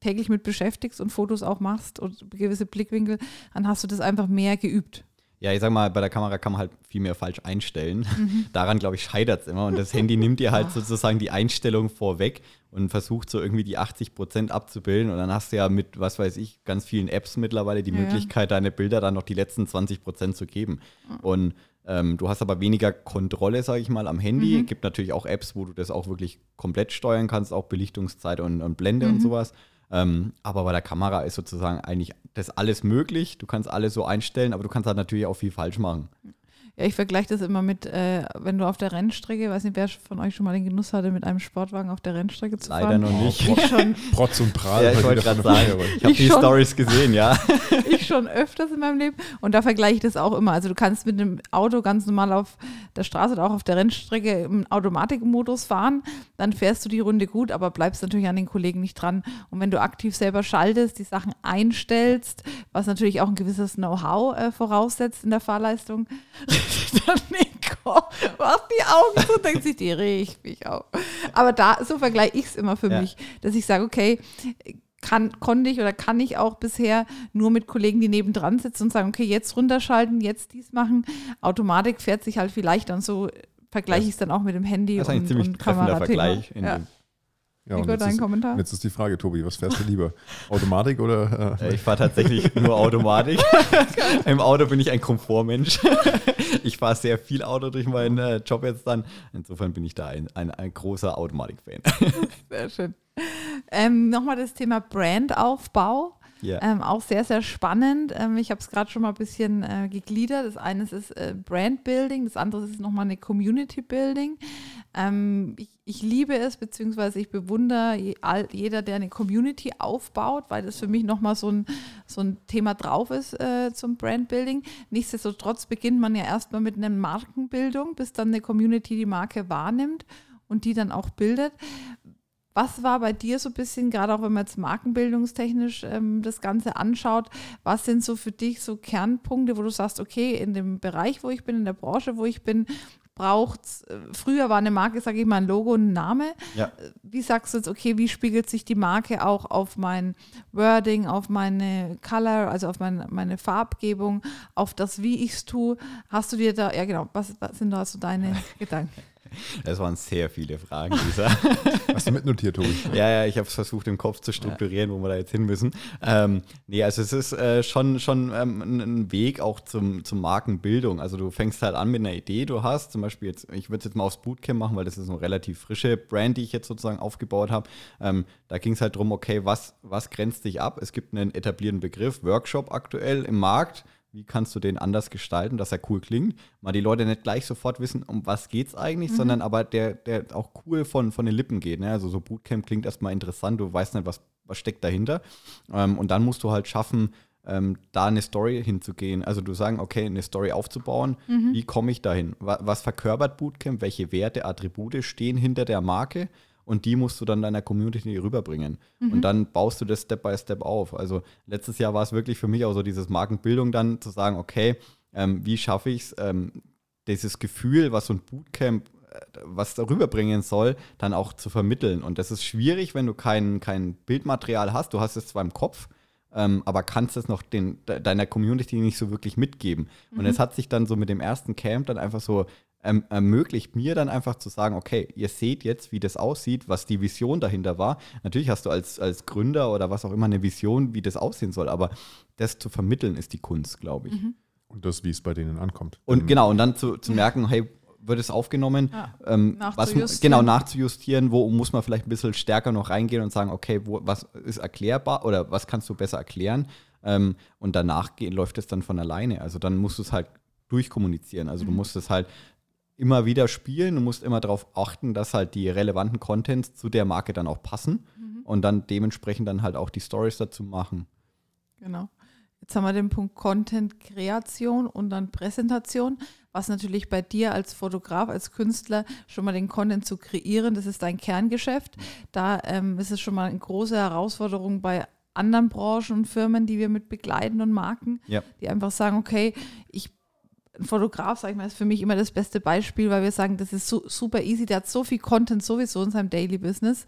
täglich 0.00 0.28
mit 0.28 0.42
beschäftigst 0.42 1.00
und 1.00 1.10
Fotos 1.10 1.42
auch 1.42 1.60
machst 1.60 2.00
und 2.00 2.30
gewisse 2.30 2.66
Blickwinkel, 2.66 3.18
dann 3.54 3.68
hast 3.68 3.84
du 3.84 3.86
das 3.86 4.00
einfach 4.00 4.28
mehr 4.28 4.56
geübt. 4.56 5.04
Ja, 5.42 5.52
ich 5.54 5.60
sag 5.60 5.70
mal, 5.72 5.88
bei 5.90 6.00
der 6.00 6.10
Kamera 6.10 6.36
kann 6.36 6.52
man 6.52 6.58
halt 6.60 6.70
viel 6.86 7.00
mehr 7.00 7.14
falsch 7.14 7.40
einstellen. 7.44 8.06
Daran, 8.52 8.78
glaube 8.78 8.96
ich, 8.96 9.02
scheitert 9.02 9.40
es 9.42 9.46
immer. 9.48 9.66
Und 9.66 9.78
das 9.78 9.94
Handy 9.94 10.16
nimmt 10.18 10.38
dir 10.38 10.52
halt 10.52 10.70
sozusagen 10.70 11.18
die 11.18 11.30
Einstellung 11.30 11.88
vorweg 11.88 12.42
und 12.70 12.90
versucht 12.90 13.30
so 13.30 13.40
irgendwie 13.40 13.64
die 13.64 13.78
80 13.78 14.14
Prozent 14.14 14.50
abzubilden. 14.50 15.10
Und 15.10 15.16
dann 15.16 15.32
hast 15.32 15.50
du 15.52 15.56
ja 15.56 15.70
mit, 15.70 15.98
was 15.98 16.18
weiß 16.18 16.36
ich, 16.36 16.62
ganz 16.64 16.84
vielen 16.84 17.08
Apps 17.08 17.38
mittlerweile 17.38 17.82
die 17.82 17.90
Ja. 17.90 17.96
Möglichkeit, 18.00 18.50
deine 18.50 18.70
Bilder 18.70 19.00
dann 19.00 19.14
noch 19.14 19.22
die 19.22 19.32
letzten 19.34 19.66
20 19.66 20.02
Prozent 20.04 20.36
zu 20.36 20.44
geben. 20.44 20.80
Und 21.22 21.54
ähm, 21.86 22.18
du 22.18 22.28
hast 22.28 22.42
aber 22.42 22.60
weniger 22.60 22.92
Kontrolle, 22.92 23.62
sage 23.62 23.80
ich 23.80 23.88
mal, 23.88 24.06
am 24.08 24.18
Handy. 24.18 24.58
Mhm. 24.58 24.66
Gibt 24.66 24.84
natürlich 24.84 25.14
auch 25.14 25.24
Apps, 25.24 25.56
wo 25.56 25.64
du 25.64 25.72
das 25.72 25.90
auch 25.90 26.06
wirklich 26.06 26.38
komplett 26.56 26.92
steuern 26.92 27.28
kannst, 27.28 27.54
auch 27.54 27.64
Belichtungszeit 27.64 28.40
und, 28.40 28.60
und 28.60 28.76
Blende 28.76 29.06
und 29.06 29.14
Mhm. 29.14 29.20
sowas. 29.20 29.54
Ähm, 29.90 30.32
aber 30.42 30.64
bei 30.64 30.72
der 30.72 30.82
Kamera 30.82 31.22
ist 31.22 31.34
sozusagen 31.34 31.80
eigentlich 31.80 32.12
das 32.34 32.50
alles 32.50 32.84
möglich. 32.84 33.38
Du 33.38 33.46
kannst 33.46 33.68
alles 33.68 33.94
so 33.94 34.04
einstellen, 34.04 34.52
aber 34.52 34.62
du 34.62 34.68
kannst 34.68 34.86
halt 34.86 34.96
natürlich 34.96 35.26
auch 35.26 35.34
viel 35.34 35.50
falsch 35.50 35.78
machen. 35.78 36.08
Ja, 36.80 36.86
ich 36.86 36.94
vergleiche 36.94 37.28
das 37.28 37.42
immer 37.42 37.60
mit, 37.60 37.84
äh, 37.84 38.24
wenn 38.38 38.56
du 38.56 38.64
auf 38.64 38.78
der 38.78 38.90
Rennstrecke, 38.90 39.50
weiß 39.50 39.64
nicht, 39.64 39.76
wer 39.76 39.86
von 39.86 40.18
euch 40.18 40.34
schon 40.34 40.44
mal 40.44 40.54
den 40.54 40.64
Genuss 40.64 40.94
hatte, 40.94 41.10
mit 41.10 41.24
einem 41.24 41.38
Sportwagen 41.38 41.90
auf 41.90 42.00
der 42.00 42.14
Rennstrecke 42.14 42.56
zu 42.56 42.70
Leider 42.70 42.88
fahren. 42.88 43.00
noch 43.02 43.10
nicht. 43.10 43.46
Ich 43.46 43.66
schon, 43.66 43.94
Protz 44.12 44.40
und 44.40 44.54
Prahl. 44.54 44.84
Ja, 44.84 44.92
ich 44.92 45.04
wollte 45.04 45.20
gerade 45.20 45.42
sagen, 45.42 45.78
ich 45.98 46.04
habe 46.04 46.14
die 46.14 46.26
schon. 46.26 46.38
Stories 46.38 46.74
gesehen, 46.74 47.12
ja. 47.12 47.38
ich 47.90 48.06
schon 48.06 48.26
öfters 48.28 48.70
in 48.70 48.80
meinem 48.80 48.98
Leben 48.98 49.16
und 49.42 49.54
da 49.54 49.60
vergleiche 49.60 49.96
ich 49.96 50.00
das 50.00 50.16
auch 50.16 50.32
immer. 50.32 50.52
Also 50.52 50.70
du 50.70 50.74
kannst 50.74 51.04
mit 51.04 51.20
dem 51.20 51.40
Auto 51.50 51.82
ganz 51.82 52.06
normal 52.06 52.32
auf 52.32 52.56
der 52.96 53.04
Straße 53.04 53.34
oder 53.34 53.44
auch 53.44 53.52
auf 53.52 53.62
der 53.62 53.76
Rennstrecke 53.76 54.44
im 54.44 54.66
Automatikmodus 54.70 55.64
fahren, 55.64 56.02
dann 56.38 56.54
fährst 56.54 56.82
du 56.86 56.88
die 56.88 57.00
Runde 57.00 57.26
gut, 57.26 57.52
aber 57.52 57.70
bleibst 57.70 58.00
natürlich 58.00 58.26
an 58.26 58.36
den 58.36 58.46
Kollegen 58.46 58.80
nicht 58.80 58.94
dran. 58.94 59.22
Und 59.50 59.60
wenn 59.60 59.70
du 59.70 59.78
aktiv 59.82 60.16
selber 60.16 60.42
schaltest, 60.42 60.98
die 60.98 61.04
Sachen 61.04 61.34
einstellst, 61.42 62.42
was 62.72 62.86
natürlich 62.86 63.20
auch 63.20 63.28
ein 63.28 63.34
gewisses 63.34 63.74
Know-how 63.74 64.34
äh, 64.34 64.50
voraussetzt 64.50 65.24
in 65.24 65.30
der 65.30 65.40
Fahrleistung, 65.40 66.06
dann 67.06 67.18
Nico 67.30 67.94
macht 68.38 68.64
die 68.70 68.84
Augen 68.84 69.26
zu, 69.26 69.40
denkt 69.40 69.62
sich, 69.62 69.76
die 69.76 69.92
riecht 69.92 70.42
mich 70.44 70.66
auf. 70.66 70.84
Aber 71.32 71.52
da, 71.52 71.78
so 71.84 71.98
vergleiche 71.98 72.36
ich 72.36 72.46
es 72.46 72.56
immer 72.56 72.76
für 72.76 72.90
Ja. 72.90 73.00
mich, 73.00 73.16
dass 73.40 73.54
ich 73.54 73.66
sage, 73.66 73.84
okay, 73.84 74.18
kann, 75.02 75.38
konnte 75.40 75.70
ich 75.70 75.78
oder 75.80 75.92
kann 75.94 76.20
ich 76.20 76.36
auch 76.36 76.56
bisher 76.56 77.06
nur 77.32 77.50
mit 77.50 77.66
Kollegen, 77.66 78.00
die 78.00 78.08
nebendran 78.08 78.58
sitzen 78.58 78.84
und 78.84 78.92
sagen, 78.92 79.08
okay, 79.08 79.24
jetzt 79.24 79.56
runterschalten, 79.56 80.20
jetzt 80.20 80.52
dies 80.52 80.72
machen. 80.72 81.06
Automatik 81.40 82.00
fährt 82.02 82.22
sich 82.22 82.36
halt 82.38 82.50
vielleicht 82.50 82.90
dann 82.90 83.00
so, 83.00 83.28
vergleiche 83.70 84.04
ich 84.04 84.10
es 84.10 84.16
dann 84.18 84.30
auch 84.30 84.42
mit 84.42 84.54
dem 84.54 84.64
Handy 84.64 84.98
Das 84.98 85.08
ist 85.08 85.14
und, 85.14 85.26
ziemlich 85.26 85.48
und 85.48 85.58
treffender. 85.58 85.96
Vergleich. 85.96 86.50
In 86.54 86.64
Ja. 86.64 86.78
dem. 86.78 86.86
Ja, 87.66 87.76
Nico, 87.76 87.90
jetzt 87.90 88.00
dein 88.00 88.10
ist, 88.10 88.18
Kommentar? 88.20 88.56
jetzt 88.58 88.72
ist 88.72 88.82
die 88.82 88.90
Frage, 88.90 89.16
Tobi, 89.18 89.44
was 89.44 89.56
fährst 89.56 89.78
du 89.78 89.84
lieber? 89.84 90.12
Automatik 90.48 90.98
oder? 90.98 91.56
Äh, 91.60 91.68
Äh, 91.68 91.74
Ich 91.74 91.80
fahre 91.82 91.98
tatsächlich 91.98 92.52
nur 92.54 92.74
Automatik. 92.76 93.38
Im 94.24 94.40
Auto 94.40 94.66
bin 94.66 94.80
ich 94.80 94.90
ein 94.90 95.00
Komfortmensch. 95.00 95.78
Ich 96.62 96.76
fahre 96.76 96.94
sehr 96.94 97.16
viel 97.18 97.42
Auto 97.42 97.70
durch 97.70 97.86
meinen 97.86 98.18
äh, 98.18 98.36
Job 98.44 98.64
jetzt 98.64 98.86
dann. 98.86 99.04
Insofern 99.32 99.72
bin 99.72 99.82
ich 99.84 99.94
da 99.94 100.08
ein, 100.08 100.28
ein, 100.34 100.50
ein 100.50 100.74
großer 100.74 101.16
Automatik-Fan. 101.16 101.80
Sehr 102.50 102.68
schön. 102.68 102.94
Ähm, 103.70 104.10
Nochmal 104.10 104.36
das 104.36 104.52
Thema 104.52 104.80
Brandaufbau. 104.80 106.19
Ja. 106.42 106.60
Ähm, 106.62 106.82
auch 106.82 107.02
sehr, 107.02 107.24
sehr 107.24 107.42
spannend. 107.42 108.12
Ähm, 108.16 108.36
ich 108.36 108.50
habe 108.50 108.60
es 108.60 108.70
gerade 108.70 108.90
schon 108.90 109.02
mal 109.02 109.08
ein 109.08 109.14
bisschen 109.14 109.62
äh, 109.62 109.88
gegliedert. 109.90 110.46
Das 110.46 110.56
eine 110.56 110.84
ist 110.84 111.10
äh, 111.16 111.34
Brand 111.34 111.84
Building, 111.84 112.24
das 112.24 112.36
andere 112.36 112.64
ist 112.64 112.80
nochmal 112.80 113.04
eine 113.04 113.16
Community 113.16 113.82
Building. 113.82 114.38
Ähm, 114.94 115.54
ich, 115.58 115.68
ich 115.84 116.02
liebe 116.02 116.36
es, 116.36 116.56
beziehungsweise 116.56 117.20
ich 117.20 117.30
bewundere 117.30 117.96
je, 117.96 118.14
all, 118.20 118.48
jeder, 118.52 118.82
der 118.82 118.96
eine 118.96 119.08
Community 119.08 119.72
aufbaut, 119.78 120.44
weil 120.48 120.62
das 120.62 120.78
für 120.78 120.88
mich 120.88 121.04
nochmal 121.04 121.36
so 121.36 121.50
ein, 121.50 121.66
so 122.06 122.20
ein 122.20 122.38
Thema 122.46 122.74
drauf 122.74 123.10
ist 123.10 123.38
äh, 123.40 123.72
zum 123.72 123.96
Brand 123.96 124.28
Building. 124.28 124.62
Nichtsdestotrotz 124.90 125.66
beginnt 125.66 126.00
man 126.00 126.14
ja 126.14 126.24
erstmal 126.24 126.60
mit 126.60 126.76
einer 126.76 126.90
Markenbildung, 126.90 127.94
bis 127.94 128.12
dann 128.12 128.28
eine 128.28 128.40
Community 128.40 128.96
die 128.96 129.06
Marke 129.06 129.48
wahrnimmt 129.48 130.04
und 130.50 130.64
die 130.64 130.74
dann 130.74 130.90
auch 130.90 131.10
bildet. 131.10 131.52
Was 132.54 132.82
war 132.82 133.00
bei 133.00 133.12
dir 133.12 133.38
so 133.38 133.48
ein 133.48 133.54
bisschen, 133.54 133.90
gerade 133.90 134.14
auch 134.14 134.22
wenn 134.22 134.32
man 134.32 134.44
jetzt 134.44 134.58
markenbildungstechnisch 134.58 135.84
ähm, 135.84 136.22
das 136.22 136.40
Ganze 136.40 136.76
anschaut, 136.76 137.30
was 137.62 137.84
sind 137.84 138.04
so 138.04 138.16
für 138.16 138.32
dich 138.32 138.60
so 138.60 138.76
Kernpunkte, 138.76 139.56
wo 139.56 139.62
du 139.62 139.70
sagst, 139.70 140.00
okay, 140.00 140.34
in 140.34 140.52
dem 140.54 140.80
Bereich, 140.80 141.22
wo 141.22 141.30
ich 141.30 141.44
bin, 141.44 141.56
in 141.56 141.64
der 141.64 141.72
Branche, 141.72 142.16
wo 142.16 142.24
ich 142.24 142.42
bin, 142.42 142.66
braucht 143.20 143.60
äh, 143.88 143.98
früher 144.12 144.48
war 144.48 144.56
eine 144.56 144.70
Marke, 144.70 145.02
sage 145.02 145.20
ich 145.20 145.26
mal, 145.26 145.36
ein 145.36 145.46
Logo 145.46 145.74
und 145.74 145.88
ein 145.88 145.92
Name. 145.92 146.32
Ja. 146.54 146.72
Wie 147.02 147.20
sagst 147.20 147.52
du 147.52 147.58
jetzt, 147.58 147.68
okay, 147.68 147.98
wie 147.98 148.08
spiegelt 148.08 148.48
sich 148.48 148.64
die 148.64 148.74
Marke 148.74 149.24
auch 149.24 149.44
auf 149.50 149.76
mein 149.76 150.14
Wording, 150.52 151.06
auf 151.06 151.28
meine 151.28 151.98
Color, 152.00 152.50
also 152.50 152.68
auf 152.68 152.80
mein, 152.80 153.04
meine 153.10 153.36
Farbgebung, 153.36 154.22
auf 154.54 154.72
das, 154.72 155.02
wie 155.02 155.22
ich 155.22 155.34
es 155.34 155.44
tue? 155.44 155.76
Hast 156.08 156.32
du 156.32 156.38
dir 156.38 156.54
da, 156.54 156.72
ja 156.72 156.86
genau, 156.86 157.10
was, 157.12 157.34
was 157.40 157.58
sind 157.58 157.70
da 157.70 157.84
so 157.84 157.98
deine 157.98 158.34
Gedanken? 158.58 159.02
Das 159.64 159.78
waren 159.78 159.96
sehr 159.96 160.28
viele 160.30 160.58
Fragen, 160.58 160.94
Lisa. 161.06 161.28
hast 161.94 162.08
du 162.08 162.12
mitnotiert, 162.12 162.56
Tobi? 162.56 162.74
ja, 162.94 163.08
ja, 163.08 163.26
ich 163.26 163.38
habe 163.38 163.46
es 163.46 163.54
versucht 163.54 163.86
im 163.88 163.96
Kopf 163.98 164.20
zu 164.20 164.32
strukturieren, 164.32 164.90
wo 164.90 164.98
wir 165.02 165.08
da 165.08 165.16
jetzt 165.16 165.30
hin 165.30 165.44
müssen. 165.44 165.70
Ähm, 166.02 166.42
nee, 166.66 166.82
also 166.82 167.02
es 167.02 167.12
ist 167.12 167.32
äh, 167.32 167.62
schon, 167.62 168.00
schon 168.00 168.32
ähm, 168.34 168.60
ein- 168.62 168.80
ein 168.80 169.12
Weg 169.12 169.40
auch 169.40 169.60
zum, 169.60 170.04
zum 170.04 170.20
Markenbildung. 170.20 171.00
Also 171.00 171.16
du 171.16 171.30
fängst 171.30 171.62
halt 171.62 171.74
an 171.76 171.90
mit 171.90 172.00
einer 172.00 172.14
Idee, 172.14 172.44
du 172.46 172.62
hast 172.62 172.92
zum 172.92 173.02
Beispiel 173.02 173.28
jetzt, 173.28 173.46
ich 173.52 173.70
würde 173.70 173.78
es 173.78 173.84
jetzt 173.84 173.94
mal 173.96 174.04
aufs 174.04 174.20
Bootcamp 174.20 174.58
machen, 174.58 174.76
weil 174.76 174.84
das 174.84 174.98
ist 174.98 175.08
eine 175.08 175.20
relativ 175.20 175.60
frische 175.60 175.96
Brand, 175.96 176.36
die 176.36 176.42
ich 176.42 176.52
jetzt 176.52 176.66
sozusagen 176.68 176.98
aufgebaut 176.98 177.50
habe. 177.50 177.68
Ähm, 178.00 178.24
da 178.48 178.58
ging 178.58 178.72
es 178.72 178.80
halt 178.80 178.96
darum, 178.96 179.12
okay, 179.12 179.44
was, 179.44 179.74
was 179.82 180.10
grenzt 180.10 180.44
dich 180.44 180.60
ab? 180.60 180.78
Es 180.82 180.92
gibt 180.92 181.14
einen 181.14 181.32
etablierten 181.34 181.80
Begriff, 181.80 182.22
Workshop 182.24 182.72
aktuell 182.72 183.24
im 183.24 183.38
Markt. 183.38 183.84
Wie 184.12 184.24
kannst 184.24 184.54
du 184.54 184.60
den 184.60 184.76
anders 184.76 185.10
gestalten, 185.10 185.56
dass 185.56 185.72
er 185.72 185.80
cool 185.88 186.00
klingt? 186.00 186.34
Mal 186.60 186.72
die 186.72 186.80
Leute 186.80 187.06
nicht 187.06 187.22
gleich 187.22 187.46
sofort 187.46 187.78
wissen, 187.78 188.02
um 188.02 188.26
was 188.26 188.48
geht's 188.48 188.74
eigentlich, 188.74 189.12
sondern 189.12 189.40
aber 189.40 189.62
der, 189.62 189.94
der 189.94 190.24
auch 190.34 190.50
cool 190.66 190.84
von, 190.84 191.12
von 191.12 191.26
den 191.26 191.34
Lippen 191.34 191.60
geht. 191.60 191.80
Ne? 191.80 191.90
Also 191.90 192.08
so 192.08 192.20
Bootcamp 192.20 192.66
klingt 192.66 192.86
erstmal 192.86 193.12
interessant, 193.12 193.60
du 193.60 193.72
weißt 193.72 193.94
nicht, 193.94 194.06
was, 194.06 194.20
was 194.44 194.58
steckt 194.58 194.82
dahinter. 194.82 195.22
Ähm, 195.72 195.96
und 195.96 196.10
dann 196.10 196.24
musst 196.24 196.42
du 196.42 196.50
halt 196.50 196.66
schaffen, 196.66 197.14
ähm, 197.46 197.76
da 197.92 198.06
eine 198.06 198.20
Story 198.20 198.62
hinzugehen. 198.62 199.24
Also 199.24 199.40
du 199.40 199.54
sagen, 199.54 199.80
okay, 199.80 200.06
eine 200.06 200.22
Story 200.22 200.52
aufzubauen, 200.52 201.16
wie 201.52 201.62
komme 201.62 201.90
ich 201.90 202.02
dahin? 202.02 202.36
Wa 202.40 202.58
was 202.62 202.82
verkörpert 202.82 203.36
Bootcamp? 203.36 203.80
Welche 203.80 204.12
Werte, 204.12 204.44
Attribute 204.44 205.02
stehen 205.04 205.36
hinter 205.36 205.64
der 205.64 205.80
Marke? 205.80 206.28
Und 206.70 206.84
die 206.84 206.94
musst 206.94 207.20
du 207.20 207.24
dann 207.24 207.42
deiner 207.42 207.62
Community 207.62 208.16
rüberbringen. 208.16 208.78
Und 209.00 209.22
dann 209.22 209.50
baust 209.50 209.80
du 209.80 209.84
das 209.84 210.02
Step 210.02 210.22
by 210.22 210.38
Step 210.38 210.62
auf. 210.62 210.94
Also 210.94 211.22
letztes 211.46 211.78
Jahr 211.78 211.94
war 211.94 212.04
es 212.04 212.12
wirklich 212.12 212.38
für 212.38 212.46
mich 212.46 212.64
auch 212.64 212.74
so 212.74 212.84
dieses 212.84 213.08
Markenbildung 213.08 213.72
dann 213.72 214.00
zu 214.00 214.10
sagen, 214.10 214.36
okay, 214.36 214.76
ähm, 215.12 215.44
wie 215.44 215.58
schaffe 215.58 215.90
ich 215.90 216.02
es, 216.02 216.14
ähm, 216.18 216.62
dieses 217.08 217.40
Gefühl, 217.40 217.90
was 217.90 218.06
so 218.06 218.14
ein 218.14 218.20
Bootcamp 218.20 218.88
äh, 219.10 219.18
was 219.42 219.74
darüber 219.74 220.06
bringen 220.06 220.42
soll, 220.42 220.76
dann 220.96 221.12
auch 221.12 221.32
zu 221.32 221.50
vermitteln. 221.50 222.04
Und 222.04 222.18
das 222.18 222.30
ist 222.30 222.44
schwierig, 222.44 222.94
wenn 222.94 223.06
du 223.06 223.14
kein, 223.14 223.58
kein 223.58 223.94
Bildmaterial 223.94 224.72
hast. 224.72 224.94
Du 224.94 225.00
hast 225.00 225.16
es 225.16 225.26
zwar 225.26 225.42
im 225.42 225.52
Kopf, 225.52 225.88
ähm, 226.32 226.62
aber 226.66 226.84
kannst 226.84 227.16
es 227.16 227.26
noch 227.26 227.42
den, 227.42 227.84
de, 227.86 227.98
deiner 227.98 228.26
Community 228.26 228.76
nicht 228.76 228.96
so 228.96 229.10
wirklich 229.10 229.36
mitgeben. 229.36 229.88
Und 230.16 230.24
es 230.24 230.38
hat 230.38 230.54
sich 230.54 230.68
dann 230.68 230.86
so 230.86 230.94
mit 230.94 231.08
dem 231.08 231.18
ersten 231.18 231.56
Camp 231.56 231.88
dann 231.88 231.98
einfach 231.98 232.20
so 232.20 232.46
ähm, 232.82 233.04
ermöglicht, 233.10 233.76
mir 233.76 233.94
dann 233.94 234.08
einfach 234.08 234.36
zu 234.36 234.48
sagen, 234.48 234.74
okay, 234.74 235.08
ihr 235.14 235.28
seht 235.28 235.64
jetzt, 235.64 235.92
wie 235.92 236.00
das 236.00 236.16
aussieht, 236.16 236.68
was 236.68 236.86
die 236.86 237.00
Vision 237.00 237.40
dahinter 237.40 237.78
war. 237.78 237.98
Natürlich 238.22 238.48
hast 238.48 238.66
du 238.66 238.70
als, 238.70 238.98
als 238.98 239.26
Gründer 239.26 239.72
oder 239.72 239.90
was 239.90 240.04
auch 240.04 240.12
immer 240.12 240.26
eine 240.26 240.42
Vision, 240.42 240.94
wie 240.94 241.02
das 241.02 241.16
aussehen 241.16 241.52
soll, 241.52 241.68
aber 241.68 241.90
das 242.36 242.58
zu 242.58 242.68
vermitteln 242.68 243.16
ist 243.16 243.32
die 243.32 243.38
Kunst, 243.38 243.80
glaube 243.80 244.08
ich. 244.08 244.14
Und 244.68 244.84
das, 244.84 245.04
wie 245.04 245.10
es 245.10 245.20
bei 245.20 245.34
denen 245.34 245.58
ankommt. 245.58 246.00
Und 246.04 246.20
Ähm, 246.20 246.26
genau, 246.26 246.50
und 246.50 246.58
dann 246.58 246.76
zu, 246.76 246.96
zu 246.96 247.12
merken, 247.12 247.48
hey, 247.48 247.68
wird 248.02 248.18
es 248.18 248.30
aufgenommen, 248.30 248.90
Ja, 248.92 249.14
ähm, 249.26 249.56
was, 249.58 250.20
genau, 250.20 250.42
nachzujustieren, 250.42 251.30
wo 251.30 251.50
muss 251.50 251.72
man 251.72 251.82
vielleicht 251.82 252.06
ein 252.06 252.08
bisschen 252.08 252.34
stärker 252.34 252.72
noch 252.72 252.88
reingehen 252.88 253.22
und 253.22 253.30
sagen, 253.30 253.50
okay, 253.50 253.80
wo, 253.84 254.00
was 254.02 254.22
ist 254.44 254.58
erklärbar 254.58 255.24
oder 255.24 255.50
was 255.50 255.66
kannst 255.66 255.88
du 255.88 255.94
besser 255.94 256.18
erklären? 256.18 256.66
Ähm, 257.02 257.36
und 257.58 257.76
danach 257.76 258.16
geht, 258.16 258.32
läuft 258.32 258.58
es 258.58 258.66
dann 258.66 258.82
von 258.82 258.98
alleine. 258.98 259.40
Also 259.42 259.58
dann 259.58 259.76
musst 259.76 259.98
du 259.98 260.02
es 260.02 260.12
halt 260.12 260.28
durchkommunizieren. 260.68 261.48
Also 261.48 261.64
du 261.64 261.72
musst 261.72 261.96
es 261.96 262.08
halt 262.10 262.26
immer 263.00 263.24
wieder 263.24 263.48
spielen, 263.48 263.94
du 263.96 264.00
musst 264.00 264.22
immer 264.22 264.40
darauf 264.40 264.66
achten, 264.76 265.14
dass 265.14 265.34
halt 265.34 265.54
die 265.54 265.68
relevanten 265.68 266.20
Contents 266.20 266.74
zu 266.74 266.88
der 266.88 267.04
Marke 267.04 267.32
dann 267.32 267.46
auch 267.46 267.62
passen 267.62 268.06
und 268.44 268.62
dann 268.62 268.86
dementsprechend 268.86 269.48
dann 269.48 269.62
halt 269.62 269.74
auch 269.76 269.90
die 269.90 270.00
Stories 270.00 270.36
dazu 270.36 270.62
machen. 270.62 271.06
Genau. 271.78 272.08
Jetzt 272.60 272.76
haben 272.76 272.84
wir 272.84 272.92
den 272.92 273.08
Punkt 273.08 273.34
Content-Kreation 273.34 274.86
und 274.86 275.10
dann 275.10 275.30
Präsentation, 275.30 276.18
was 276.52 276.68
natürlich 276.68 277.08
bei 277.08 277.22
dir 277.22 277.52
als 277.54 277.72
Fotograf, 277.72 278.28
als 278.28 278.52
Künstler 278.52 279.04
schon 279.26 279.44
mal 279.46 279.52
den 279.52 279.68
Content 279.68 280.04
zu 280.04 280.16
kreieren, 280.18 280.74
das 280.74 280.86
ist 280.86 281.02
dein 281.02 281.16
Kerngeschäft. 281.16 281.96
Da 282.32 282.60
ähm, 282.64 282.98
ist 282.98 283.10
es 283.10 283.20
schon 283.20 283.34
mal 283.34 283.48
eine 283.48 283.58
große 283.58 283.96
Herausforderung 283.96 284.82
bei 284.82 285.06
anderen 285.32 285.68
Branchen 285.70 286.12
und 286.18 286.26
Firmen, 286.26 286.66
die 286.66 286.78
wir 286.78 286.88
mit 286.88 287.08
begleiten 287.08 287.60
und 287.62 287.72
Marken, 287.72 288.20
Ja. 288.26 288.42
die 288.60 288.68
einfach 288.68 288.90
sagen, 288.90 289.16
okay, 289.16 289.54
ich 289.90 290.10
ein 290.80 290.84
Fotograf, 290.84 291.38
sag 291.40 291.50
ich 291.50 291.56
mal, 291.56 291.66
ist 291.66 291.76
für 291.76 291.84
mich 291.84 292.00
immer 292.00 292.16
das 292.16 292.30
beste 292.30 292.60
Beispiel, 292.60 293.10
weil 293.10 293.22
wir 293.22 293.32
sagen, 293.32 293.56
das 293.56 293.72
ist 293.72 293.88
so, 293.88 294.02
super 294.08 294.42
easy, 294.42 294.66
der 294.66 294.78
hat 294.78 294.88
so 294.88 295.04
viel 295.04 295.18
Content 295.18 295.62
sowieso 295.62 296.02
in 296.02 296.10
seinem 296.10 296.30
Daily 296.30 296.58
Business, 296.58 297.06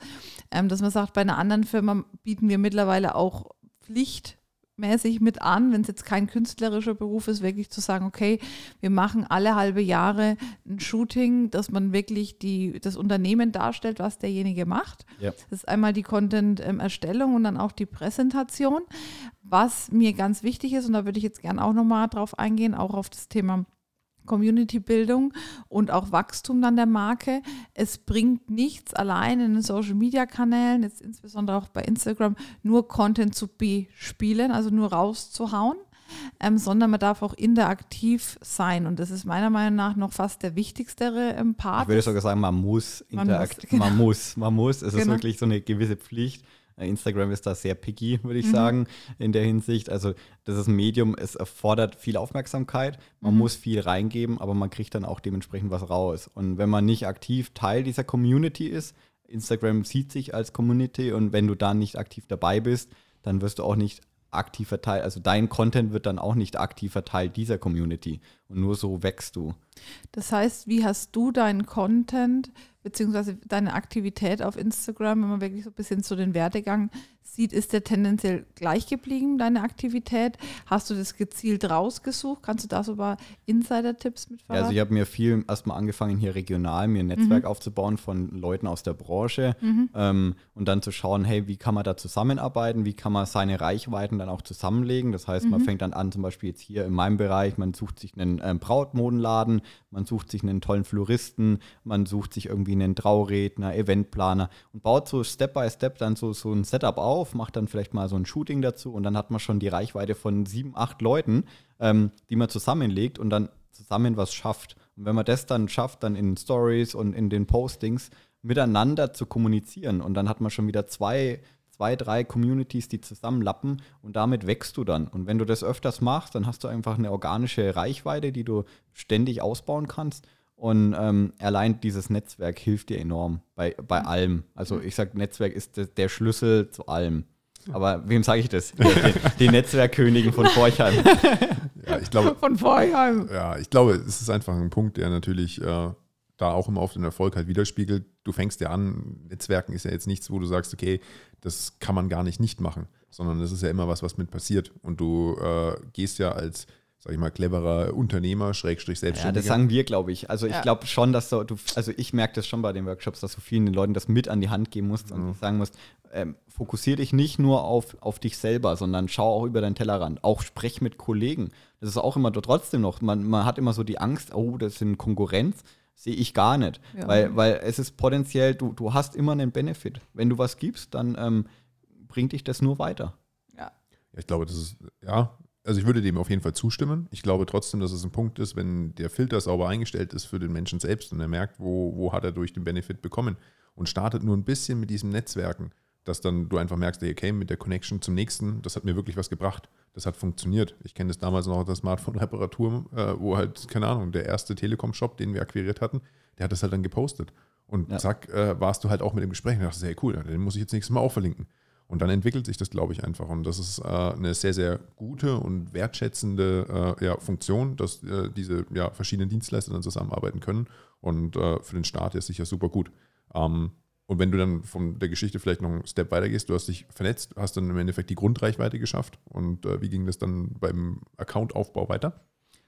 ähm, 0.51 0.69
dass 0.69 0.81
man 0.81 0.91
sagt, 0.91 1.15
bei 1.15 1.23
einer 1.23 1.39
anderen 1.39 1.65
Firma 1.65 2.05
bieten 2.23 2.49
wir 2.49 2.59
mittlerweile 2.59 3.15
auch 3.15 3.51
pflichtmäßig 3.81 5.21
mit 5.21 5.43
an, 5.43 5.73
wenn 5.73 5.81
es 5.81 5.89
jetzt 5.89 6.05
kein 6.05 6.27
künstlerischer 6.27 6.95
Beruf 6.95 7.29
ist, 7.29 7.43
wirklich 7.43 7.71
zu 7.71 7.81
sagen, 7.81 8.07
okay, 8.07 8.39
wir 8.81 8.91
machen 8.91 9.27
alle 9.29 9.57
halbe 9.57 9.81
Jahre 9.81 10.37
ein 10.69 10.79
Shooting, 10.79 11.51
dass 11.51 11.71
man 11.71 11.93
wirklich 11.93 12.39
die, 12.39 12.79
das 12.81 12.97
Unternehmen 12.97 13.53
darstellt, 13.53 13.99
was 13.99 14.19
derjenige 14.19 14.67
macht. 14.67 15.07
Ja. 15.19 15.33
Das 15.51 15.61
ist 15.61 15.69
einmal 15.69 15.93
die 15.93 16.03
Content-Erstellung 16.03 17.35
und 17.35 17.45
dann 17.45 17.57
auch 17.57 17.73
die 17.73 17.87
Präsentation. 17.87 18.83
Was 19.53 19.93
mir 19.93 20.15
ganz 20.15 20.43
wichtig 20.43 20.73
ist, 20.73 20.87
und 20.87 20.95
da 20.95 21.05
würde 21.05 21.19
ich 21.19 21.25
jetzt 21.25 21.43
gerne 21.43 21.63
auch 21.63 21.75
nochmal 21.75 22.09
drauf 22.09 22.39
eingehen, 22.39 22.75
auch 22.75 22.95
auf 22.95 23.11
das 23.11 23.29
Thema 23.29 23.67
Community-Bildung 24.25 25.35
und 25.69 25.91
auch 25.91 26.11
Wachstum 26.11 26.63
dann 26.63 26.75
der 26.75 26.87
Marke. 26.87 27.43
Es 27.75 27.99
bringt 27.99 28.49
nichts 28.49 28.95
allein 28.95 29.41
in 29.41 29.53
den 29.53 29.63
Social-Media-Kanälen, 29.63 30.83
jetzt 30.83 31.03
insbesondere 31.03 31.59
auch 31.59 31.69
bei 31.69 31.83
Instagram, 31.83 32.35
nur 32.63 32.89
Content 32.89 33.35
zu 33.35 33.47
bespielen, 33.47 34.53
also 34.53 34.71
nur 34.71 34.91
rauszuhauen. 34.91 35.77
ähm, 36.41 36.57
sondern 36.57 36.91
man 36.91 37.01
darf 37.01 37.21
auch 37.21 37.35
interaktiv 37.35 38.39
sein. 38.41 38.87
Und 38.87 38.99
das 38.99 39.11
ist 39.11 39.27
meiner 39.27 39.51
Meinung 39.51 39.75
nach 39.77 39.97
noch 39.97 40.15
fast 40.15 40.43
der 40.43 40.57
wichtigste 40.57 41.35
ähm, 41.37 41.57
Part. 41.57 41.83
Ich 41.83 41.89
würde 41.89 42.01
sogar 42.01 42.23
sagen, 42.23 42.41
man 42.41 42.55
muss 42.55 43.03
interaktiv, 43.03 43.71
man, 43.73 43.81
genau. 43.81 43.85
man 43.91 43.97
muss, 43.99 44.37
man 44.37 44.55
muss. 44.55 44.83
Es 44.83 44.95
genau. 44.95 45.03
ist 45.03 45.09
wirklich 45.09 45.39
so 45.39 45.45
eine 45.45 45.61
gewisse 45.61 45.97
Pflicht. 45.97 46.43
Äh, 46.77 46.89
Instagram 46.89 47.31
ist 47.31 47.47
da 47.47 47.55
sehr 47.55 47.75
picky, 47.75 48.21
würde 48.23 48.39
ich 48.39 48.47
mhm. 48.47 48.53
sagen, 48.53 48.87
in 49.19 49.33
der 49.33 49.45
Hinsicht. 49.45 49.91
Also, 49.91 50.15
das 50.45 50.57
ist 50.57 50.69
ein 50.69 50.77
Medium, 50.77 51.15
es 51.17 51.35
erfordert 51.35 51.97
viel 51.97 52.17
Aufmerksamkeit, 52.17 52.99
man 53.21 53.35
mhm. 53.35 53.39
muss 53.39 53.55
viel 53.57 53.81
reingeben, 53.81 54.39
aber 54.39 54.55
man 54.55 54.71
kriegt 54.71 54.95
dann 54.95 55.05
auch 55.05 55.21
dementsprechend 55.21 55.71
was 55.71 55.89
raus. 55.89 56.31
Und 56.33 56.59
wenn 56.59 56.71
man 56.71 56.85
nicht 56.85 57.07
aktiv 57.07 57.51
Teil 57.55 57.83
dieser 57.83 58.05
Community 58.05 58.67
ist, 58.67 58.95
Instagram 59.27 59.85
sieht 59.85 60.13
sich 60.13 60.35
als 60.35 60.53
Community 60.53 61.13
und 61.13 61.33
wenn 61.33 61.47
du 61.47 61.55
da 61.55 61.75
nicht 61.75 61.99
aktiv 61.99 62.27
dabei 62.29 62.61
bist, 62.61 62.91
dann 63.23 63.41
wirst 63.41 63.59
du 63.59 63.65
auch 63.65 63.77
nicht 63.77 64.03
aktiver 64.33 64.81
Teil, 64.81 65.03
also 65.03 65.21
dein 65.21 65.49
Content 65.49 65.93
wird 65.93 66.07
dann 66.07 66.19
auch 66.19 66.35
nicht 66.35 66.59
aktiver 66.59 67.05
Teil 67.05 67.29
dieser 67.29 67.59
Community 67.59 68.21
und 68.49 68.61
nur 68.61 68.75
so 68.75 69.03
wächst 69.03 69.37
du. 69.37 69.55
Das 70.11 70.33
heißt, 70.33 70.67
wie 70.67 70.85
hast 70.85 71.15
du 71.15 71.33
deinen 71.33 71.67
Content 71.67 72.51
beziehungsweise 72.83 73.35
deine 73.47 73.75
Aktivität 73.75 74.43
auf 74.43 74.57
Instagram, 74.57 75.23
wenn 75.23 75.29
man 75.29 75.41
wirklich 75.41 75.65
so 75.65 75.71
ein 75.71 75.75
bisschen 75.75 76.03
zu 76.03 76.17
den 76.17 76.35
Werdegang 76.35 76.91
sieht, 77.23 77.53
ist 77.53 77.73
der 77.73 77.83
tendenziell 77.83 78.45
gleich 78.55 78.87
geblieben, 78.87 79.39
deine 79.39 79.63
Aktivität? 79.63 80.37
Hast 80.67 80.91
du 80.91 80.95
das 80.95 81.17
gezielt 81.17 81.69
rausgesucht? 81.69 82.43
Kannst 82.43 82.65
du 82.65 82.69
da 82.69 82.85
so 82.85 82.93
ein 82.93 82.99
paar 82.99 83.17
Insider-Tipps 83.47 84.31
mit 84.31 84.43
verraten? 84.43 84.59
Ja, 84.59 84.63
also 84.63 84.75
ich 84.75 84.81
habe 84.81 84.93
mir 84.93 85.07
viel 85.07 85.45
erstmal 85.49 85.79
angefangen, 85.79 86.19
hier 86.19 86.35
regional 86.35 86.89
mir 86.89 87.01
ein 87.01 87.07
Netzwerk 87.07 87.45
mhm. 87.45 87.49
aufzubauen 87.49 87.97
von 87.97 88.31
Leuten 88.31 88.67
aus 88.67 88.83
der 88.83 88.93
Branche 88.93 89.57
mhm. 89.61 89.89
ähm, 89.95 90.35
und 90.55 90.69
dann 90.69 90.83
zu 90.83 90.93
schauen, 90.93 91.25
hey, 91.25 91.47
wie 91.47 91.57
kann 91.57 91.75
man 91.75 91.85
da 91.85 91.97
zusammenarbeiten? 91.97 92.85
Wie 92.85 92.95
kann 92.95 93.13
man 93.13 93.25
seine 93.27 93.61
Reichweiten 93.61 94.19
dann 94.19 94.29
auch 94.29 94.43
zusammenlegen? 94.43 95.13
Das 95.13 95.27
heißt, 95.27 95.47
mhm. 95.47 95.51
man 95.53 95.61
fängt 95.63 95.83
dann 95.83 95.95
an, 95.95 96.13
zum 96.13 96.23
Beispiel 96.23 96.51
jetzt 96.51 96.61
hier 96.61 96.85
in 96.85 96.93
meinem 96.93 97.17
Bereich, 97.17 97.57
man 97.57 97.73
sucht 97.73 97.99
sich 97.99 98.13
einen 98.19 98.41
ähm, 98.45 98.59
Brautmodenladen, 98.59 99.63
man 99.91 100.05
sucht 100.05 100.31
sich 100.31 100.43
einen 100.43 100.61
tollen 100.61 100.85
Floristen, 100.85 101.61
man 101.85 102.05
sucht 102.05 102.35
sich 102.35 102.47
irgendwie 102.47 102.73
einen 102.73 102.95
Trauredner, 102.95 103.75
Eventplaner 103.75 104.51
und 104.73 104.83
baut 104.83 105.09
so 105.09 105.25
Step 105.25 105.55
by 105.55 105.69
Step 105.71 105.99
dann 105.99 106.17
so, 106.17 106.33
so 106.33 106.53
ein 106.53 106.65
Setup 106.65 106.99
auf, 106.99 107.12
macht 107.35 107.57
dann 107.57 107.69
vielleicht 107.69 107.95
mal 107.95 108.09
so 108.09 108.17
ein 108.17 108.27
Shooting 108.27 108.63
dazu 108.63 108.93
und 108.93 109.03
dann 109.03 109.17
hat 109.17 109.31
man 109.31 109.41
schon 109.41 109.59
die 109.59 109.69
Reichweite 109.69 110.15
von 110.15 110.47
sieben, 110.47 110.73
acht 110.75 111.03
Leuten, 111.03 111.45
ähm, 111.81 112.11
die 112.31 112.37
man 112.37 112.49
zusammenlegt 112.49 113.19
und 113.19 113.31
dann 113.31 113.49
zusammen 113.71 114.17
was 114.17 114.35
schafft. 114.35 114.77
Und 114.97 115.07
wenn 115.07 115.15
man 115.15 115.25
das 115.25 115.47
dann 115.47 115.69
schafft, 115.69 116.03
dann 116.03 116.17
in 116.17 116.37
Stories 116.37 116.95
und 116.95 117.15
in 117.15 117.31
den 117.31 117.47
Postings 117.47 118.11
miteinander 118.43 119.13
zu 119.13 119.27
kommunizieren 119.27 120.01
und 120.01 120.15
dann 120.15 120.29
hat 120.29 120.41
man 120.41 120.51
schon 120.51 120.67
wieder 120.67 120.87
zwei 120.87 121.41
zwei, 121.83 121.97
drei 121.97 122.23
Communities, 122.23 122.89
die 122.89 123.01
zusammenlappen 123.01 123.83
und 124.03 124.15
damit 124.15 124.47
wächst 124.47 124.77
du 124.77 124.85
dann. 124.85 125.09
Und 125.09 125.27
wenn 125.27 125.39
du 125.39 125.45
das 125.45 125.65
öfters 125.65 126.01
machst, 126.01 126.35
dann 126.35 126.47
hast 126.47 126.63
du 126.63 126.69
einfach 126.69 126.99
eine 126.99 127.11
organische 127.11 127.75
Reichweite, 127.75 128.31
die 128.31 128.45
du 128.45 128.65
ständig 128.93 129.43
ausbauen 129.43 129.89
kannst. 129.89 130.29
Und 130.63 130.95
ähm, 130.97 131.33
allein 131.41 131.81
dieses 131.81 132.09
Netzwerk 132.09 132.57
hilft 132.57 132.91
dir 132.91 133.01
enorm 133.01 133.41
bei, 133.57 133.75
bei 133.85 133.99
mhm. 133.99 134.07
allem. 134.07 134.45
Also 134.55 134.81
ich 134.81 134.95
sage, 134.95 135.19
Netzwerk 135.19 135.55
ist 135.55 135.81
der 135.97 136.09
Schlüssel 136.09 136.71
zu 136.71 136.87
allem. 136.87 137.25
Aber 137.73 138.09
wem 138.09 138.23
sage 138.23 138.43
ich 138.43 138.49
das? 138.49 138.71
Die, 138.71 139.15
die 139.41 139.49
Netzwerkkönigin 139.49 140.33
von 140.33 140.47
Forchheim. 140.47 140.95
Ja, 141.85 141.99
ich 141.99 142.11
glaube, 142.11 142.37
von 142.37 142.57
Forchheim. 142.57 143.29
Ja, 143.33 143.59
ich 143.59 143.69
glaube, 143.69 143.95
es 143.95 144.23
ist 144.23 144.31
einfach 144.31 144.55
ein 144.55 144.71
Punkt, 144.71 144.99
der 144.99 145.11
natürlich 145.11 145.61
äh, 145.61 145.91
da 146.37 146.53
auch 146.53 146.69
immer 146.69 146.81
auf 146.81 146.93
den 146.93 147.03
Erfolg 147.03 147.35
halt 147.35 147.49
widerspiegelt. 147.49 148.05
Du 148.23 148.31
fängst 148.31 148.61
ja 148.61 148.71
an, 148.71 149.17
Netzwerken 149.29 149.73
ist 149.73 149.85
ja 149.85 149.91
jetzt 149.91 150.07
nichts, 150.07 150.31
wo 150.31 150.39
du 150.39 150.47
sagst, 150.47 150.73
okay, 150.73 151.01
das 151.41 151.81
kann 151.81 151.97
man 151.97 152.09
gar 152.09 152.23
nicht 152.23 152.39
nicht 152.39 152.61
machen, 152.61 152.87
sondern 153.11 153.41
das 153.41 153.51
ist 153.51 153.65
ja 153.65 153.69
immer 153.69 153.89
was, 153.89 154.05
was 154.05 154.17
mit 154.17 154.31
passiert. 154.31 154.71
Und 154.83 155.01
du 155.01 155.37
äh, 155.43 155.75
gehst 155.93 156.21
ja 156.21 156.31
als, 156.31 156.69
sag 157.05 157.13
ich 157.13 157.19
mal, 157.19 157.31
cleverer 157.31 157.95
Unternehmer, 157.95 158.55
Schrägstrich 158.55 159.01
Selbstständiger. 159.01 159.41
Ja, 159.41 159.43
das 159.43 159.47
sagen 159.47 159.69
wir, 159.69 159.83
glaube 159.83 160.13
ich. 160.13 160.31
Also 160.31 160.47
ich 160.47 160.53
ja. 160.53 160.63
glaube 160.63 160.87
schon, 160.87 161.13
dass 161.13 161.31
du, 161.31 161.45
also 161.75 161.93
ich 161.97 162.13
merke 162.13 162.35
das 162.35 162.47
schon 162.47 162.63
bei 162.63 162.73
den 162.73 162.87
Workshops, 162.87 163.19
dass 163.19 163.35
du 163.35 163.41
vielen 163.41 163.67
Leuten 163.67 163.93
das 163.93 164.07
mit 164.07 164.29
an 164.29 164.41
die 164.41 164.51
Hand 164.51 164.71
geben 164.71 164.87
musst 164.87 165.11
mhm. 165.11 165.31
und 165.31 165.39
sagen 165.39 165.59
musst, 165.59 165.77
ähm, 166.13 166.37
fokussiere 166.49 166.99
dich 166.99 167.13
nicht 167.13 167.41
nur 167.41 167.65
auf, 167.65 167.97
auf 168.01 168.21
dich 168.21 168.37
selber, 168.37 168.77
sondern 168.77 169.09
schau 169.09 169.35
auch 169.35 169.47
über 169.47 169.61
deinen 169.61 169.75
Tellerrand. 169.75 170.23
Auch 170.23 170.43
sprech 170.43 170.81
mit 170.81 170.97
Kollegen. 170.97 171.51
Das 171.81 171.91
ist 171.91 171.97
auch 171.97 172.17
immer 172.17 172.33
trotzdem 172.33 172.83
noch, 172.83 173.01
man, 173.01 173.25
man 173.25 173.45
hat 173.45 173.59
immer 173.59 173.73
so 173.73 173.83
die 173.83 173.99
Angst, 173.99 174.33
oh, 174.33 174.57
das 174.57 174.77
sind 174.77 174.97
Konkurrenz 174.97 175.65
sehe 175.95 176.15
ich 176.15 176.35
gar 176.35 176.59
nicht. 176.59 176.81
Ja. 176.97 177.07
Weil, 177.07 177.37
weil 177.37 177.61
es 177.63 177.79
ist 177.79 177.97
potenziell, 177.97 178.55
du, 178.55 178.73
du 178.73 178.93
hast 178.93 179.15
immer 179.15 179.33
einen 179.33 179.53
Benefit. 179.53 180.01
Wenn 180.15 180.31
du 180.31 180.39
was 180.39 180.57
gibst, 180.57 180.95
dann 180.95 181.17
ähm, 181.19 181.47
bringt 182.09 182.33
dich 182.33 182.43
das 182.43 182.61
nur 182.61 182.79
weiter. 182.81 183.15
Ja. 183.57 183.71
Ich 184.17 184.27
glaube, 184.27 184.47
das 184.47 184.57
ist, 184.57 184.77
ja, 185.03 185.37
also 185.65 185.81
ich 185.81 185.87
würde 185.87 186.03
dem 186.03 186.19
auf 186.19 186.31
jeden 186.31 186.43
Fall 186.43 186.55
zustimmen. 186.55 187.09
Ich 187.11 187.23
glaube 187.23 187.47
trotzdem, 187.47 187.81
dass 187.81 187.93
es 187.93 188.05
ein 188.05 188.11
Punkt 188.11 188.39
ist, 188.39 188.57
wenn 188.57 188.95
der 188.97 189.11
Filter 189.11 189.41
sauber 189.41 189.69
eingestellt 189.69 190.13
ist 190.13 190.25
für 190.25 190.39
den 190.39 190.53
Menschen 190.53 190.81
selbst 190.81 191.13
und 191.13 191.21
er 191.21 191.29
merkt, 191.29 191.61
wo, 191.61 191.97
wo 191.97 192.13
hat 192.13 192.25
er 192.25 192.33
durch 192.33 192.53
den 192.53 192.65
Benefit 192.65 193.03
bekommen 193.03 193.37
und 193.75 193.89
startet 193.89 194.23
nur 194.23 194.37
ein 194.37 194.45
bisschen 194.45 194.81
mit 194.81 194.91
diesem 194.91 195.11
Netzwerken 195.11 195.73
dass 196.05 196.21
dann 196.21 196.49
du 196.49 196.59
einfach 196.59 196.77
merkst, 196.77 197.03
okay, 197.03 197.33
mit 197.33 197.51
der 197.51 197.57
Connection 197.57 198.01
zum 198.03 198.15
nächsten, 198.15 198.61
das 198.63 198.77
hat 198.77 198.85
mir 198.85 198.97
wirklich 198.97 199.17
was 199.17 199.31
gebracht. 199.31 199.69
Das 199.93 200.07
hat 200.07 200.17
funktioniert. 200.17 200.75
Ich 200.83 200.95
kenne 200.95 201.09
das 201.09 201.19
damals 201.19 201.47
noch 201.47 201.59
aus 201.59 201.67
der 201.67 201.77
Smartphone-Reparatur, 201.77 202.87
äh, 202.97 203.21
wo 203.21 203.37
halt, 203.37 203.69
keine 203.69 203.87
Ahnung, 203.87 204.11
der 204.11 204.27
erste 204.27 204.55
Telekom-Shop, 204.55 205.17
den 205.17 205.35
wir 205.35 205.43
akquiriert 205.43 205.81
hatten, 205.81 206.01
der 206.39 206.45
hat 206.45 206.53
das 206.53 206.63
halt 206.63 206.73
dann 206.73 206.83
gepostet. 206.83 207.33
Und 207.67 207.91
ja. 207.91 207.99
zack, 207.99 208.29
äh, 208.31 208.59
warst 208.59 208.83
du 208.85 208.91
halt 208.91 209.03
auch 209.03 209.15
mit 209.15 209.23
dem 209.23 209.31
Gespräch 209.31 209.57
und 209.59 209.65
dachte, 209.65 209.87
hey, 209.87 209.97
cool, 210.03 210.15
den 210.15 210.41
muss 210.41 210.57
ich 210.57 210.61
jetzt 210.61 210.73
nächstes 210.73 210.93
Mal 210.93 211.01
auch 211.01 211.13
verlinken. 211.13 211.47
Und 211.93 212.01
dann 212.01 212.09
entwickelt 212.09 212.47
sich 212.47 212.57
das, 212.57 212.71
glaube 212.71 212.95
ich, 212.95 213.05
einfach. 213.05 213.29
Und 213.29 213.45
das 213.45 213.59
ist 213.59 213.79
äh, 213.81 213.83
eine 213.83 214.33
sehr, 214.33 214.55
sehr 214.55 214.81
gute 214.97 215.37
und 215.37 215.75
wertschätzende 215.75 216.97
äh, 216.99 217.05
ja, 217.05 217.19
Funktion, 217.19 217.77
dass 217.77 218.03
äh, 218.03 218.31
diese 218.35 218.65
ja, 218.73 218.89
verschiedenen 218.89 219.29
Dienstleister 219.29 219.75
dann 219.75 219.83
zusammenarbeiten 219.83 220.41
können. 220.41 220.69
Und 221.03 221.37
äh, 221.37 221.61
für 221.61 221.75
den 221.75 221.85
Start 221.85 222.15
ist 222.15 222.29
sicher 222.29 222.47
super 222.47 222.71
gut. 222.71 222.91
Ähm, 223.35 223.73
und 224.07 224.19
wenn 224.19 224.33
du 224.33 224.39
dann 224.39 224.63
von 224.63 224.99
der 225.01 225.11
Geschichte 225.11 225.39
vielleicht 225.39 225.61
noch 225.61 225.69
einen 225.69 225.87
Step 225.87 226.11
weiter 226.11 226.31
gehst, 226.31 226.49
du 226.49 226.55
hast 226.55 226.67
dich 226.69 226.87
vernetzt, 226.89 227.35
hast 227.37 227.59
dann 227.59 227.69
im 227.69 227.77
Endeffekt 227.77 228.09
die 228.09 228.15
Grundreichweite 228.15 228.79
geschafft. 228.79 229.19
Und 229.27 229.67
äh, 229.67 229.83
wie 229.83 229.91
ging 229.91 230.07
das 230.07 230.17
dann 230.17 230.55
beim 230.59 231.03
Accountaufbau 231.19 231.91
weiter? 231.91 232.23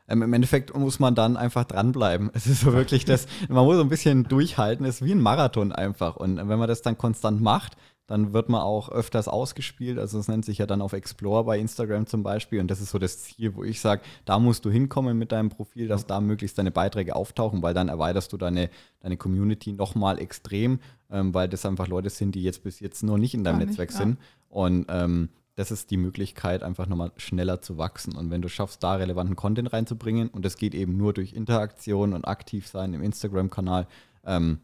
Ähm, 0.06 0.20
Im 0.20 0.34
Endeffekt 0.34 0.76
muss 0.76 0.98
man 0.98 1.14
dann 1.14 1.38
einfach 1.38 1.64
dranbleiben. 1.64 2.30
Es 2.34 2.46
ist 2.46 2.60
so 2.60 2.74
wirklich 2.74 3.06
das, 3.06 3.26
man 3.48 3.64
muss 3.64 3.76
so 3.76 3.82
ein 3.82 3.88
bisschen 3.88 4.24
durchhalten, 4.24 4.84
es 4.84 5.00
ist 5.00 5.06
wie 5.06 5.12
ein 5.12 5.22
Marathon 5.22 5.72
einfach. 5.72 6.16
Und 6.16 6.36
wenn 6.36 6.58
man 6.58 6.68
das 6.68 6.82
dann 6.82 6.98
konstant 6.98 7.40
macht, 7.40 7.78
dann 8.06 8.34
wird 8.34 8.48
man 8.48 8.60
auch 8.60 8.90
öfters 8.90 9.28
ausgespielt. 9.28 9.98
Also 9.98 10.18
es 10.18 10.28
nennt 10.28 10.44
sich 10.44 10.58
ja 10.58 10.66
dann 10.66 10.82
auf 10.82 10.92
Explore 10.92 11.44
bei 11.44 11.58
Instagram 11.58 12.06
zum 12.06 12.22
Beispiel. 12.22 12.60
Und 12.60 12.70
das 12.70 12.80
ist 12.80 12.90
so 12.90 12.98
das 12.98 13.22
Ziel, 13.22 13.54
wo 13.54 13.64
ich 13.64 13.80
sage, 13.80 14.02
da 14.26 14.38
musst 14.38 14.64
du 14.64 14.70
hinkommen 14.70 15.16
mit 15.16 15.32
deinem 15.32 15.48
Profil, 15.48 15.88
dass 15.88 16.06
da 16.06 16.20
möglichst 16.20 16.58
deine 16.58 16.70
Beiträge 16.70 17.16
auftauchen, 17.16 17.62
weil 17.62 17.72
dann 17.72 17.88
erweiterst 17.88 18.32
du 18.32 18.36
deine, 18.36 18.68
deine 19.00 19.16
Community 19.16 19.72
nochmal 19.72 20.18
extrem, 20.18 20.80
ähm, 21.10 21.32
weil 21.32 21.48
das 21.48 21.64
einfach 21.64 21.88
Leute 21.88 22.10
sind, 22.10 22.34
die 22.34 22.42
jetzt 22.42 22.62
bis 22.62 22.80
jetzt 22.80 23.02
noch 23.02 23.16
nicht 23.16 23.34
in 23.34 23.42
deinem 23.42 23.58
Gar 23.58 23.66
Netzwerk 23.68 23.90
nicht, 23.90 23.98
sind. 23.98 24.18
Und 24.50 24.86
ähm, 24.88 25.30
das 25.56 25.70
ist 25.70 25.90
die 25.90 25.96
Möglichkeit, 25.96 26.62
einfach 26.62 26.86
nochmal 26.86 27.12
schneller 27.16 27.60
zu 27.60 27.78
wachsen. 27.78 28.16
Und 28.16 28.30
wenn 28.30 28.42
du 28.42 28.48
schaffst, 28.48 28.82
da 28.82 28.96
relevanten 28.96 29.36
Content 29.36 29.72
reinzubringen, 29.72 30.28
und 30.28 30.44
das 30.44 30.56
geht 30.56 30.74
eben 30.74 30.96
nur 30.96 31.14
durch 31.14 31.32
Interaktion 31.32 32.12
und 32.12 32.26
aktiv 32.26 32.66
sein 32.66 32.92
im 32.92 33.02
Instagram-Kanal, 33.02 33.86
ähm, 34.24 34.58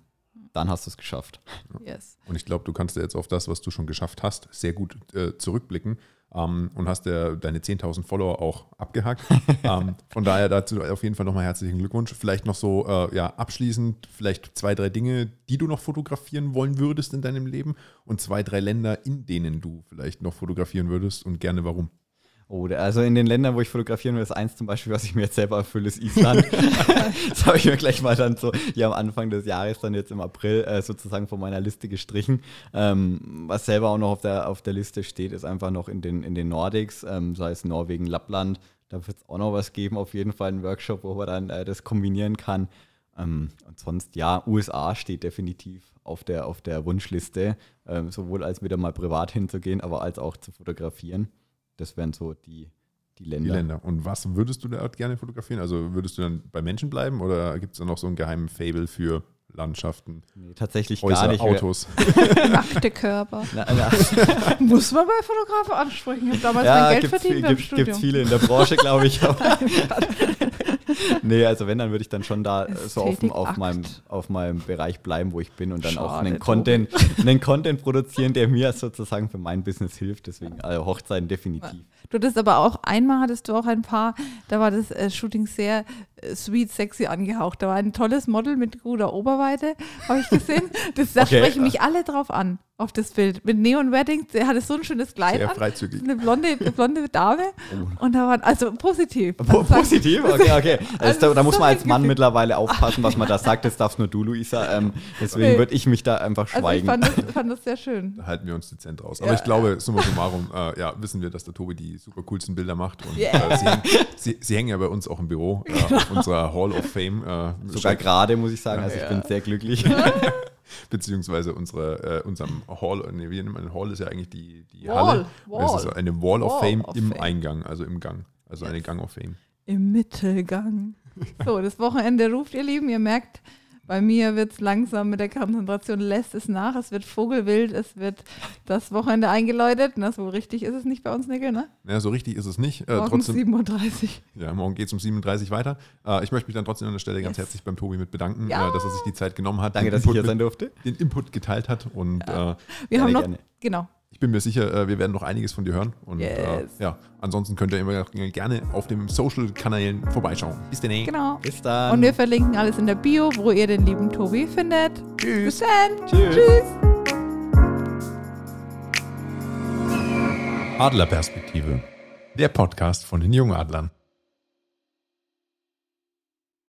dann 0.52 0.68
hast 0.68 0.86
du 0.86 0.90
es 0.90 0.96
geschafft. 0.96 1.40
Yes. 1.84 2.18
Und 2.26 2.36
ich 2.36 2.44
glaube, 2.44 2.64
du 2.64 2.72
kannst 2.72 2.96
jetzt 2.96 3.14
auf 3.14 3.28
das, 3.28 3.48
was 3.48 3.60
du 3.60 3.70
schon 3.70 3.86
geschafft 3.86 4.22
hast, 4.22 4.48
sehr 4.50 4.72
gut 4.72 4.96
äh, 5.14 5.36
zurückblicken 5.38 5.98
ähm, 6.34 6.70
und 6.74 6.88
hast 6.88 7.06
ja 7.06 7.34
deine 7.34 7.58
10.000 7.58 8.04
Follower 8.04 8.40
auch 8.40 8.66
abgehakt. 8.78 9.22
ähm, 9.62 9.96
von 10.08 10.24
daher 10.24 10.48
dazu 10.48 10.80
auf 10.82 11.02
jeden 11.02 11.14
Fall 11.14 11.26
nochmal 11.26 11.44
herzlichen 11.44 11.78
Glückwunsch. 11.78 12.12
Vielleicht 12.14 12.46
noch 12.46 12.54
so 12.54 12.86
äh, 12.86 13.14
ja, 13.14 13.26
abschließend, 13.26 14.08
vielleicht 14.10 14.56
zwei, 14.56 14.74
drei 14.74 14.88
Dinge, 14.88 15.30
die 15.48 15.58
du 15.58 15.66
noch 15.66 15.80
fotografieren 15.80 16.54
wollen 16.54 16.78
würdest 16.78 17.14
in 17.14 17.22
deinem 17.22 17.46
Leben 17.46 17.74
und 18.04 18.20
zwei, 18.20 18.42
drei 18.42 18.60
Länder, 18.60 19.04
in 19.06 19.26
denen 19.26 19.60
du 19.60 19.82
vielleicht 19.88 20.22
noch 20.22 20.34
fotografieren 20.34 20.88
würdest 20.88 21.24
und 21.26 21.40
gerne 21.40 21.64
warum. 21.64 21.90
Oh, 22.52 22.66
also 22.66 23.00
in 23.00 23.14
den 23.14 23.28
Ländern, 23.28 23.54
wo 23.54 23.60
ich 23.60 23.68
fotografieren 23.68 24.16
will, 24.16 24.24
ist 24.24 24.32
eins 24.32 24.56
zum 24.56 24.66
Beispiel, 24.66 24.92
was 24.92 25.04
ich 25.04 25.14
mir 25.14 25.22
jetzt 25.22 25.36
selber 25.36 25.58
erfülle, 25.58 25.86
ist 25.86 26.02
Island. 26.02 26.44
das 27.28 27.46
habe 27.46 27.56
ich 27.56 27.64
mir 27.64 27.76
gleich 27.76 28.02
mal 28.02 28.16
dann 28.16 28.36
so 28.36 28.50
hier 28.74 28.88
am 28.88 28.92
Anfang 28.92 29.30
des 29.30 29.46
Jahres, 29.46 29.78
dann 29.78 29.94
jetzt 29.94 30.10
im 30.10 30.20
April, 30.20 30.64
äh, 30.64 30.82
sozusagen 30.82 31.28
von 31.28 31.38
meiner 31.38 31.60
Liste 31.60 31.88
gestrichen. 31.88 32.42
Ähm, 32.74 33.44
was 33.46 33.66
selber 33.66 33.90
auch 33.90 33.98
noch 33.98 34.10
auf 34.10 34.20
der, 34.22 34.48
auf 34.48 34.62
der 34.62 34.72
Liste 34.72 35.04
steht, 35.04 35.30
ist 35.30 35.44
einfach 35.44 35.70
noch 35.70 35.88
in 35.88 36.00
den, 36.00 36.24
in 36.24 36.34
den 36.34 36.48
Nordics, 36.48 37.04
ähm, 37.04 37.36
sei 37.36 37.52
es 37.52 37.64
Norwegen, 37.64 38.06
Lappland. 38.06 38.58
Da 38.88 39.06
wird 39.06 39.18
es 39.18 39.28
auch 39.28 39.38
noch 39.38 39.52
was 39.52 39.72
geben, 39.72 39.96
auf 39.96 40.12
jeden 40.12 40.32
Fall 40.32 40.48
einen 40.48 40.64
Workshop, 40.64 41.04
wo 41.04 41.14
man 41.14 41.28
dann 41.28 41.50
äh, 41.50 41.64
das 41.64 41.84
kombinieren 41.84 42.36
kann. 42.36 42.66
Ähm, 43.16 43.50
und 43.68 43.78
sonst, 43.78 44.16
ja, 44.16 44.42
USA 44.48 44.96
steht 44.96 45.22
definitiv 45.22 45.84
auf 46.02 46.24
der, 46.24 46.48
auf 46.48 46.60
der 46.60 46.84
Wunschliste, 46.84 47.56
ähm, 47.86 48.10
sowohl 48.10 48.42
als 48.42 48.60
wieder 48.60 48.76
mal 48.76 48.92
privat 48.92 49.30
hinzugehen, 49.30 49.80
aber 49.80 50.02
als 50.02 50.18
auch 50.18 50.36
zu 50.36 50.50
fotografieren. 50.50 51.28
Das 51.80 51.96
wären 51.96 52.12
so 52.12 52.34
die, 52.34 52.68
die 53.18 53.24
Länder. 53.24 53.48
Die 53.48 53.56
Länder. 53.56 53.80
Und 53.82 54.04
was 54.04 54.34
würdest 54.34 54.62
du 54.64 54.68
da 54.68 54.86
gerne 54.88 55.16
fotografieren? 55.16 55.60
Also 55.60 55.94
würdest 55.94 56.18
du 56.18 56.22
dann 56.22 56.42
bei 56.52 56.62
Menschen 56.62 56.90
bleiben 56.90 57.20
oder 57.20 57.58
gibt 57.58 57.72
es 57.72 57.78
da 57.78 57.84
noch 57.84 57.98
so 57.98 58.06
einen 58.06 58.16
geheimen 58.16 58.48
Fable 58.48 58.86
für 58.86 59.22
Landschaften, 59.52 60.22
Nee, 60.36 60.54
tatsächlich 60.54 61.02
Häuser, 61.02 61.22
gar 61.22 61.28
nicht. 61.28 61.40
Autos. 61.40 61.88
Nackte 62.52 62.90
Körper. 62.92 63.42
Na, 63.52 63.66
na, 63.68 63.90
Muss 64.60 64.92
man 64.92 65.06
bei 65.08 65.12
Fotografen 65.24 65.72
ansprechen. 65.74 66.28
Ich 66.28 66.34
habe 66.34 66.42
damals 66.42 66.66
ja, 66.66 66.80
mein 66.80 66.90
Geld 66.92 67.00
gibt's, 67.02 67.10
verdient 67.10 67.32
viel- 67.34 67.42
beim 67.42 67.48
gibt's, 67.56 67.64
Studium. 67.66 67.84
gibt's 67.86 68.00
viele 68.00 68.22
in 68.22 68.28
der 68.28 68.38
Branche, 68.38 68.76
glaube 68.76 69.06
ich. 69.08 69.20
Nee, 71.22 71.44
also 71.44 71.66
wenn, 71.66 71.78
dann 71.78 71.90
würde 71.90 72.02
ich 72.02 72.08
dann 72.08 72.22
schon 72.24 72.42
da 72.44 72.66
äh, 72.66 72.74
so 72.88 73.02
auf, 73.02 73.18
dem- 73.18 73.32
auf, 73.32 73.56
meinem, 73.56 73.82
auf 74.08 74.28
meinem 74.28 74.58
Bereich 74.60 75.00
bleiben, 75.00 75.32
wo 75.32 75.40
ich 75.40 75.52
bin 75.52 75.72
und 75.72 75.84
dann 75.84 75.98
auch 75.98 76.10
Schade, 76.16 76.26
einen 76.28 76.38
Content, 76.38 76.88
einen 77.20 77.40
Content 77.40 77.82
produzieren, 77.82 78.32
der 78.32 78.48
mir 78.48 78.72
sozusagen 78.72 79.28
für 79.28 79.38
mein 79.38 79.62
Business 79.62 79.96
hilft. 79.96 80.26
Deswegen 80.26 80.60
also 80.60 80.84
Hochzeiten 80.86 81.28
definitiv. 81.28 81.70
Du 82.08 82.16
hattest 82.16 82.38
aber 82.38 82.58
auch, 82.58 82.80
einmal 82.82 83.20
hattest 83.20 83.48
du 83.48 83.54
auch 83.54 83.66
ein 83.66 83.82
paar, 83.82 84.14
da 84.48 84.58
war 84.58 84.70
das 84.72 84.90
äh, 84.90 85.10
Shooting 85.10 85.46
sehr 85.46 85.84
sweet, 86.34 86.72
sexy 86.72 87.06
angehaucht. 87.06 87.62
Da 87.62 87.68
war 87.68 87.76
ein 87.76 87.92
tolles 87.92 88.26
Model 88.26 88.56
mit 88.56 88.82
guter 88.82 89.12
Oberweite, 89.12 89.74
habe 90.08 90.20
ich 90.20 90.28
gesehen. 90.28 90.62
Das, 90.94 91.12
da 91.14 91.22
Okay. 91.22 91.38
sprechen 91.38 91.62
mich 91.62 91.80
alle 91.80 92.04
drauf 92.04 92.30
an, 92.30 92.58
auf 92.76 92.92
das 92.92 93.10
Bild. 93.12 93.44
Mit 93.44 93.58
Neon 93.58 93.92
Wedding, 93.92 94.26
der 94.32 94.46
hatte 94.46 94.60
so 94.60 94.74
ein 94.74 94.84
schönes 94.84 95.14
Kleid 95.14 95.36
Sehr 95.38 95.50
an. 95.50 95.56
freizügig. 95.56 96.02
Eine 96.02 96.16
blonde, 96.16 96.48
eine 96.58 96.72
blonde 96.72 97.08
Dame. 97.08 97.42
Und 97.98 98.14
da 98.14 98.26
waren, 98.26 98.40
also 98.42 98.72
positiv. 98.72 99.36
Po 99.36 99.58
Also 99.60 99.74
positiv? 99.74 100.24
Okay, 100.24 100.52
okay. 100.58 100.78
Also, 100.98 101.20
da, 101.20 101.34
da 101.34 101.42
muss 101.42 101.54
so 101.56 101.60
man 101.60 101.68
als 101.70 101.84
Mann 101.84 102.02
mittlerweile 102.02 102.56
aufpassen, 102.56 103.02
was 103.02 103.16
man 103.16 103.28
da 103.28 103.38
sagt. 103.38 103.64
Das 103.64 103.76
darfst 103.76 103.98
nur 103.98 104.08
du, 104.08 104.24
Luisa. 104.24 104.76
Ähm, 104.78 104.92
deswegen 105.20 105.52
Nee. 105.52 105.58
würde 105.58 105.74
ich 105.74 105.86
mich 105.86 106.02
da 106.02 106.16
einfach 106.16 106.44
Also 106.54 106.56
ich 106.56 106.60
schweigen. 106.82 106.86
fand 106.86 107.04
das, 107.04 107.14
fand 107.34 107.50
das 107.52 107.64
sehr 107.64 107.76
schön. 107.76 108.14
Da 108.16 108.26
halten 108.26 108.46
wir 108.46 108.54
uns 108.54 108.70
dezent 108.70 109.04
raus. 109.04 109.20
Aber 109.20 109.30
Ja. 109.30 109.36
ich 109.36 109.44
glaube, 109.44 109.78
summa 109.80 110.02
summarum, 110.02 110.48
äh, 110.54 110.78
ja, 110.80 110.94
wissen 111.00 111.20
wir, 111.20 111.28
dass 111.30 111.44
der 111.44 111.52
Tobi 111.54 111.74
die 111.74 111.98
super 111.98 112.22
coolsten 112.22 112.54
Bilder 112.54 112.74
macht. 112.74 113.04
Und 113.06 113.16
Yeah. 113.16 113.50
äh, 113.50 113.56
sie, 113.58 113.64
hängen, 113.66 113.82
sie, 114.16 114.38
sie 114.40 114.56
hängen 114.56 114.68
ja 114.70 114.76
bei 114.78 114.86
uns 114.88 115.06
auch 115.06 115.18
im 115.20 115.28
Büro, 115.28 115.64
äh, 115.66 115.72
auf 116.10 116.16
unserer 116.16 116.52
Hall 116.52 116.72
of 116.72 116.84
Fame. 116.86 117.24
Äh, 117.24 117.52
Sogar 117.68 117.96
gerade, 117.96 118.36
muss 118.36 118.52
ich 118.52 118.60
sagen. 118.60 118.82
Also 118.82 118.96
ich 118.96 119.02
Ja. 119.02 119.08
bin 119.08 119.22
sehr 119.22 119.40
glücklich. 119.40 119.84
beziehungsweise 120.90 121.54
unsere, 121.54 122.20
äh, 122.24 122.26
unserem 122.28 122.62
Hall, 122.68 123.08
nee, 123.12 123.30
wie 123.30 123.42
nennt 123.42 123.54
man 123.54 123.72
Hall 123.74 123.90
ist 123.92 123.98
ja 124.00 124.06
eigentlich 124.06 124.30
die, 124.30 124.64
die 124.72 124.88
Wall, 124.88 125.06
Halle. 125.06 125.26
Wall. 125.46 125.64
Es 125.76 125.84
ist 125.84 125.92
eine 125.96 126.22
Wall 126.22 126.42
of 126.42 126.52
Wall 126.52 126.60
Fame 126.70 126.84
of 126.84 126.96
im 126.96 127.10
Fame. 127.10 127.20
Eingang, 127.20 127.62
also 127.64 127.84
im 127.84 128.00
Gang. 128.00 128.24
Also 128.48 128.66
eine 128.66 128.80
Gang 128.80 129.00
of 129.02 129.12
Fame. 129.12 129.36
Im 129.66 129.92
Mittelgang. 129.92 130.94
So, 131.44 131.60
das 131.60 131.78
Wochenende 131.78 132.30
ruft, 132.30 132.54
ihr 132.54 132.62
Lieben. 132.62 132.88
Ihr 132.88 132.98
merkt, 132.98 133.40
bei 133.90 134.00
mir 134.00 134.36
wird 134.36 134.52
es 134.52 134.60
langsam 134.60 135.10
mit 135.10 135.18
der 135.18 135.28
Konzentration, 135.28 135.98
lässt 135.98 136.36
es 136.36 136.46
nach. 136.46 136.76
Es 136.76 136.92
wird 136.92 137.04
Vogelwild, 137.04 137.72
es 137.72 137.96
wird 137.96 138.22
das 138.64 138.92
Wochenende 138.92 139.28
eingeläutet. 139.28 139.94
Na, 139.96 140.12
so 140.12 140.28
richtig 140.28 140.62
ist 140.62 140.74
es 140.76 140.84
nicht 140.84 141.02
bei 141.02 141.12
uns, 141.12 141.26
Nickel, 141.26 141.50
ne? 141.50 141.66
Naja, 141.82 141.98
so 141.98 142.10
richtig 142.10 142.36
ist 142.36 142.46
es 142.46 142.56
nicht. 142.56 142.88
Äh, 142.88 142.94
Morgens 142.98 143.26
trotzdem, 143.26 143.52
7.30 143.52 144.02
Uhr. 144.36 144.42
ja, 144.44 144.52
morgen 144.54 144.76
geht 144.76 144.86
es 144.86 144.92
um 144.92 145.00
37 145.00 145.50
weiter. 145.50 145.76
Äh, 146.06 146.22
ich 146.22 146.30
möchte 146.30 146.46
mich 146.46 146.54
dann 146.54 146.64
trotzdem 146.64 146.86
an 146.86 146.94
der 146.94 147.00
Stelle 147.00 147.20
ganz 147.20 147.36
Yes. 147.36 147.46
herzlich 147.46 147.64
beim 147.64 147.74
Tobi 147.74 147.96
mit 147.96 148.12
bedanken, 148.12 148.48
Ja. 148.48 148.68
äh, 148.68 148.72
dass 148.72 148.84
er 148.84 148.90
sich 148.90 149.02
die 149.06 149.12
Zeit 149.12 149.34
genommen 149.34 149.60
hat, 149.60 149.74
Danke, 149.74 149.90
den 149.90 149.94
dass 149.94 150.02
ich 150.02 150.06
Input 150.06 150.14
hier 150.14 150.22
mit- 150.22 150.28
sein 150.28 150.38
durfte. 150.38 150.70
den 150.84 150.94
Input 150.94 151.32
geteilt 151.32 151.68
hat. 151.68 151.88
Und 151.92 152.22
äh, 152.22 152.26
Wir 152.28 152.56
Gerne, 152.90 153.04
haben 153.04 153.12
noch, 153.12 153.20
gerne. 153.22 153.38
genau. 153.58 153.88
Ich 154.12 154.18
bin 154.18 154.32
mir 154.32 154.40
sicher, 154.40 154.74
äh, 154.74 154.88
wir 154.88 154.98
werden 154.98 155.12
noch 155.12 155.22
einiges 155.22 155.52
von 155.52 155.64
dir 155.64 155.72
hören. 155.72 155.92
Und 156.04 156.20
äh, 156.20 156.60
Yes. 156.62 156.78
ja, 156.78 156.98
ansonsten 157.20 157.54
könnt 157.56 157.72
ihr 157.72 157.78
immer 157.78 158.04
gerne 158.04 158.62
auf 158.72 158.86
den 158.86 159.08
Social-Kanälen 159.08 160.04
vorbeischauen. 160.10 160.56
Bis 160.68 160.80
dann. 160.80 160.90
Genau. 160.90 161.38
Bis 161.40 161.62
dann. 161.62 161.92
Und 161.92 162.02
wir 162.02 162.12
verlinken 162.12 162.56
alles 162.56 162.76
in 162.78 162.86
der 162.86 162.96
Bio, 162.96 163.30
wo 163.36 163.50
ihr 163.52 163.66
den 163.66 163.86
lieben 163.86 164.10
Tobi 164.10 164.46
findet. 164.46 164.92
Tschüss. 165.16 165.44
Bis 165.44 165.60
dann. 165.60 166.06
Tschüss. 166.08 166.34
Tschüss. 166.34 166.64
Adlerperspektive. 170.78 171.82
Der 172.36 172.48
Podcast 172.48 173.04
von 173.04 173.20
den 173.20 173.32
Jungadlern. 173.32 173.90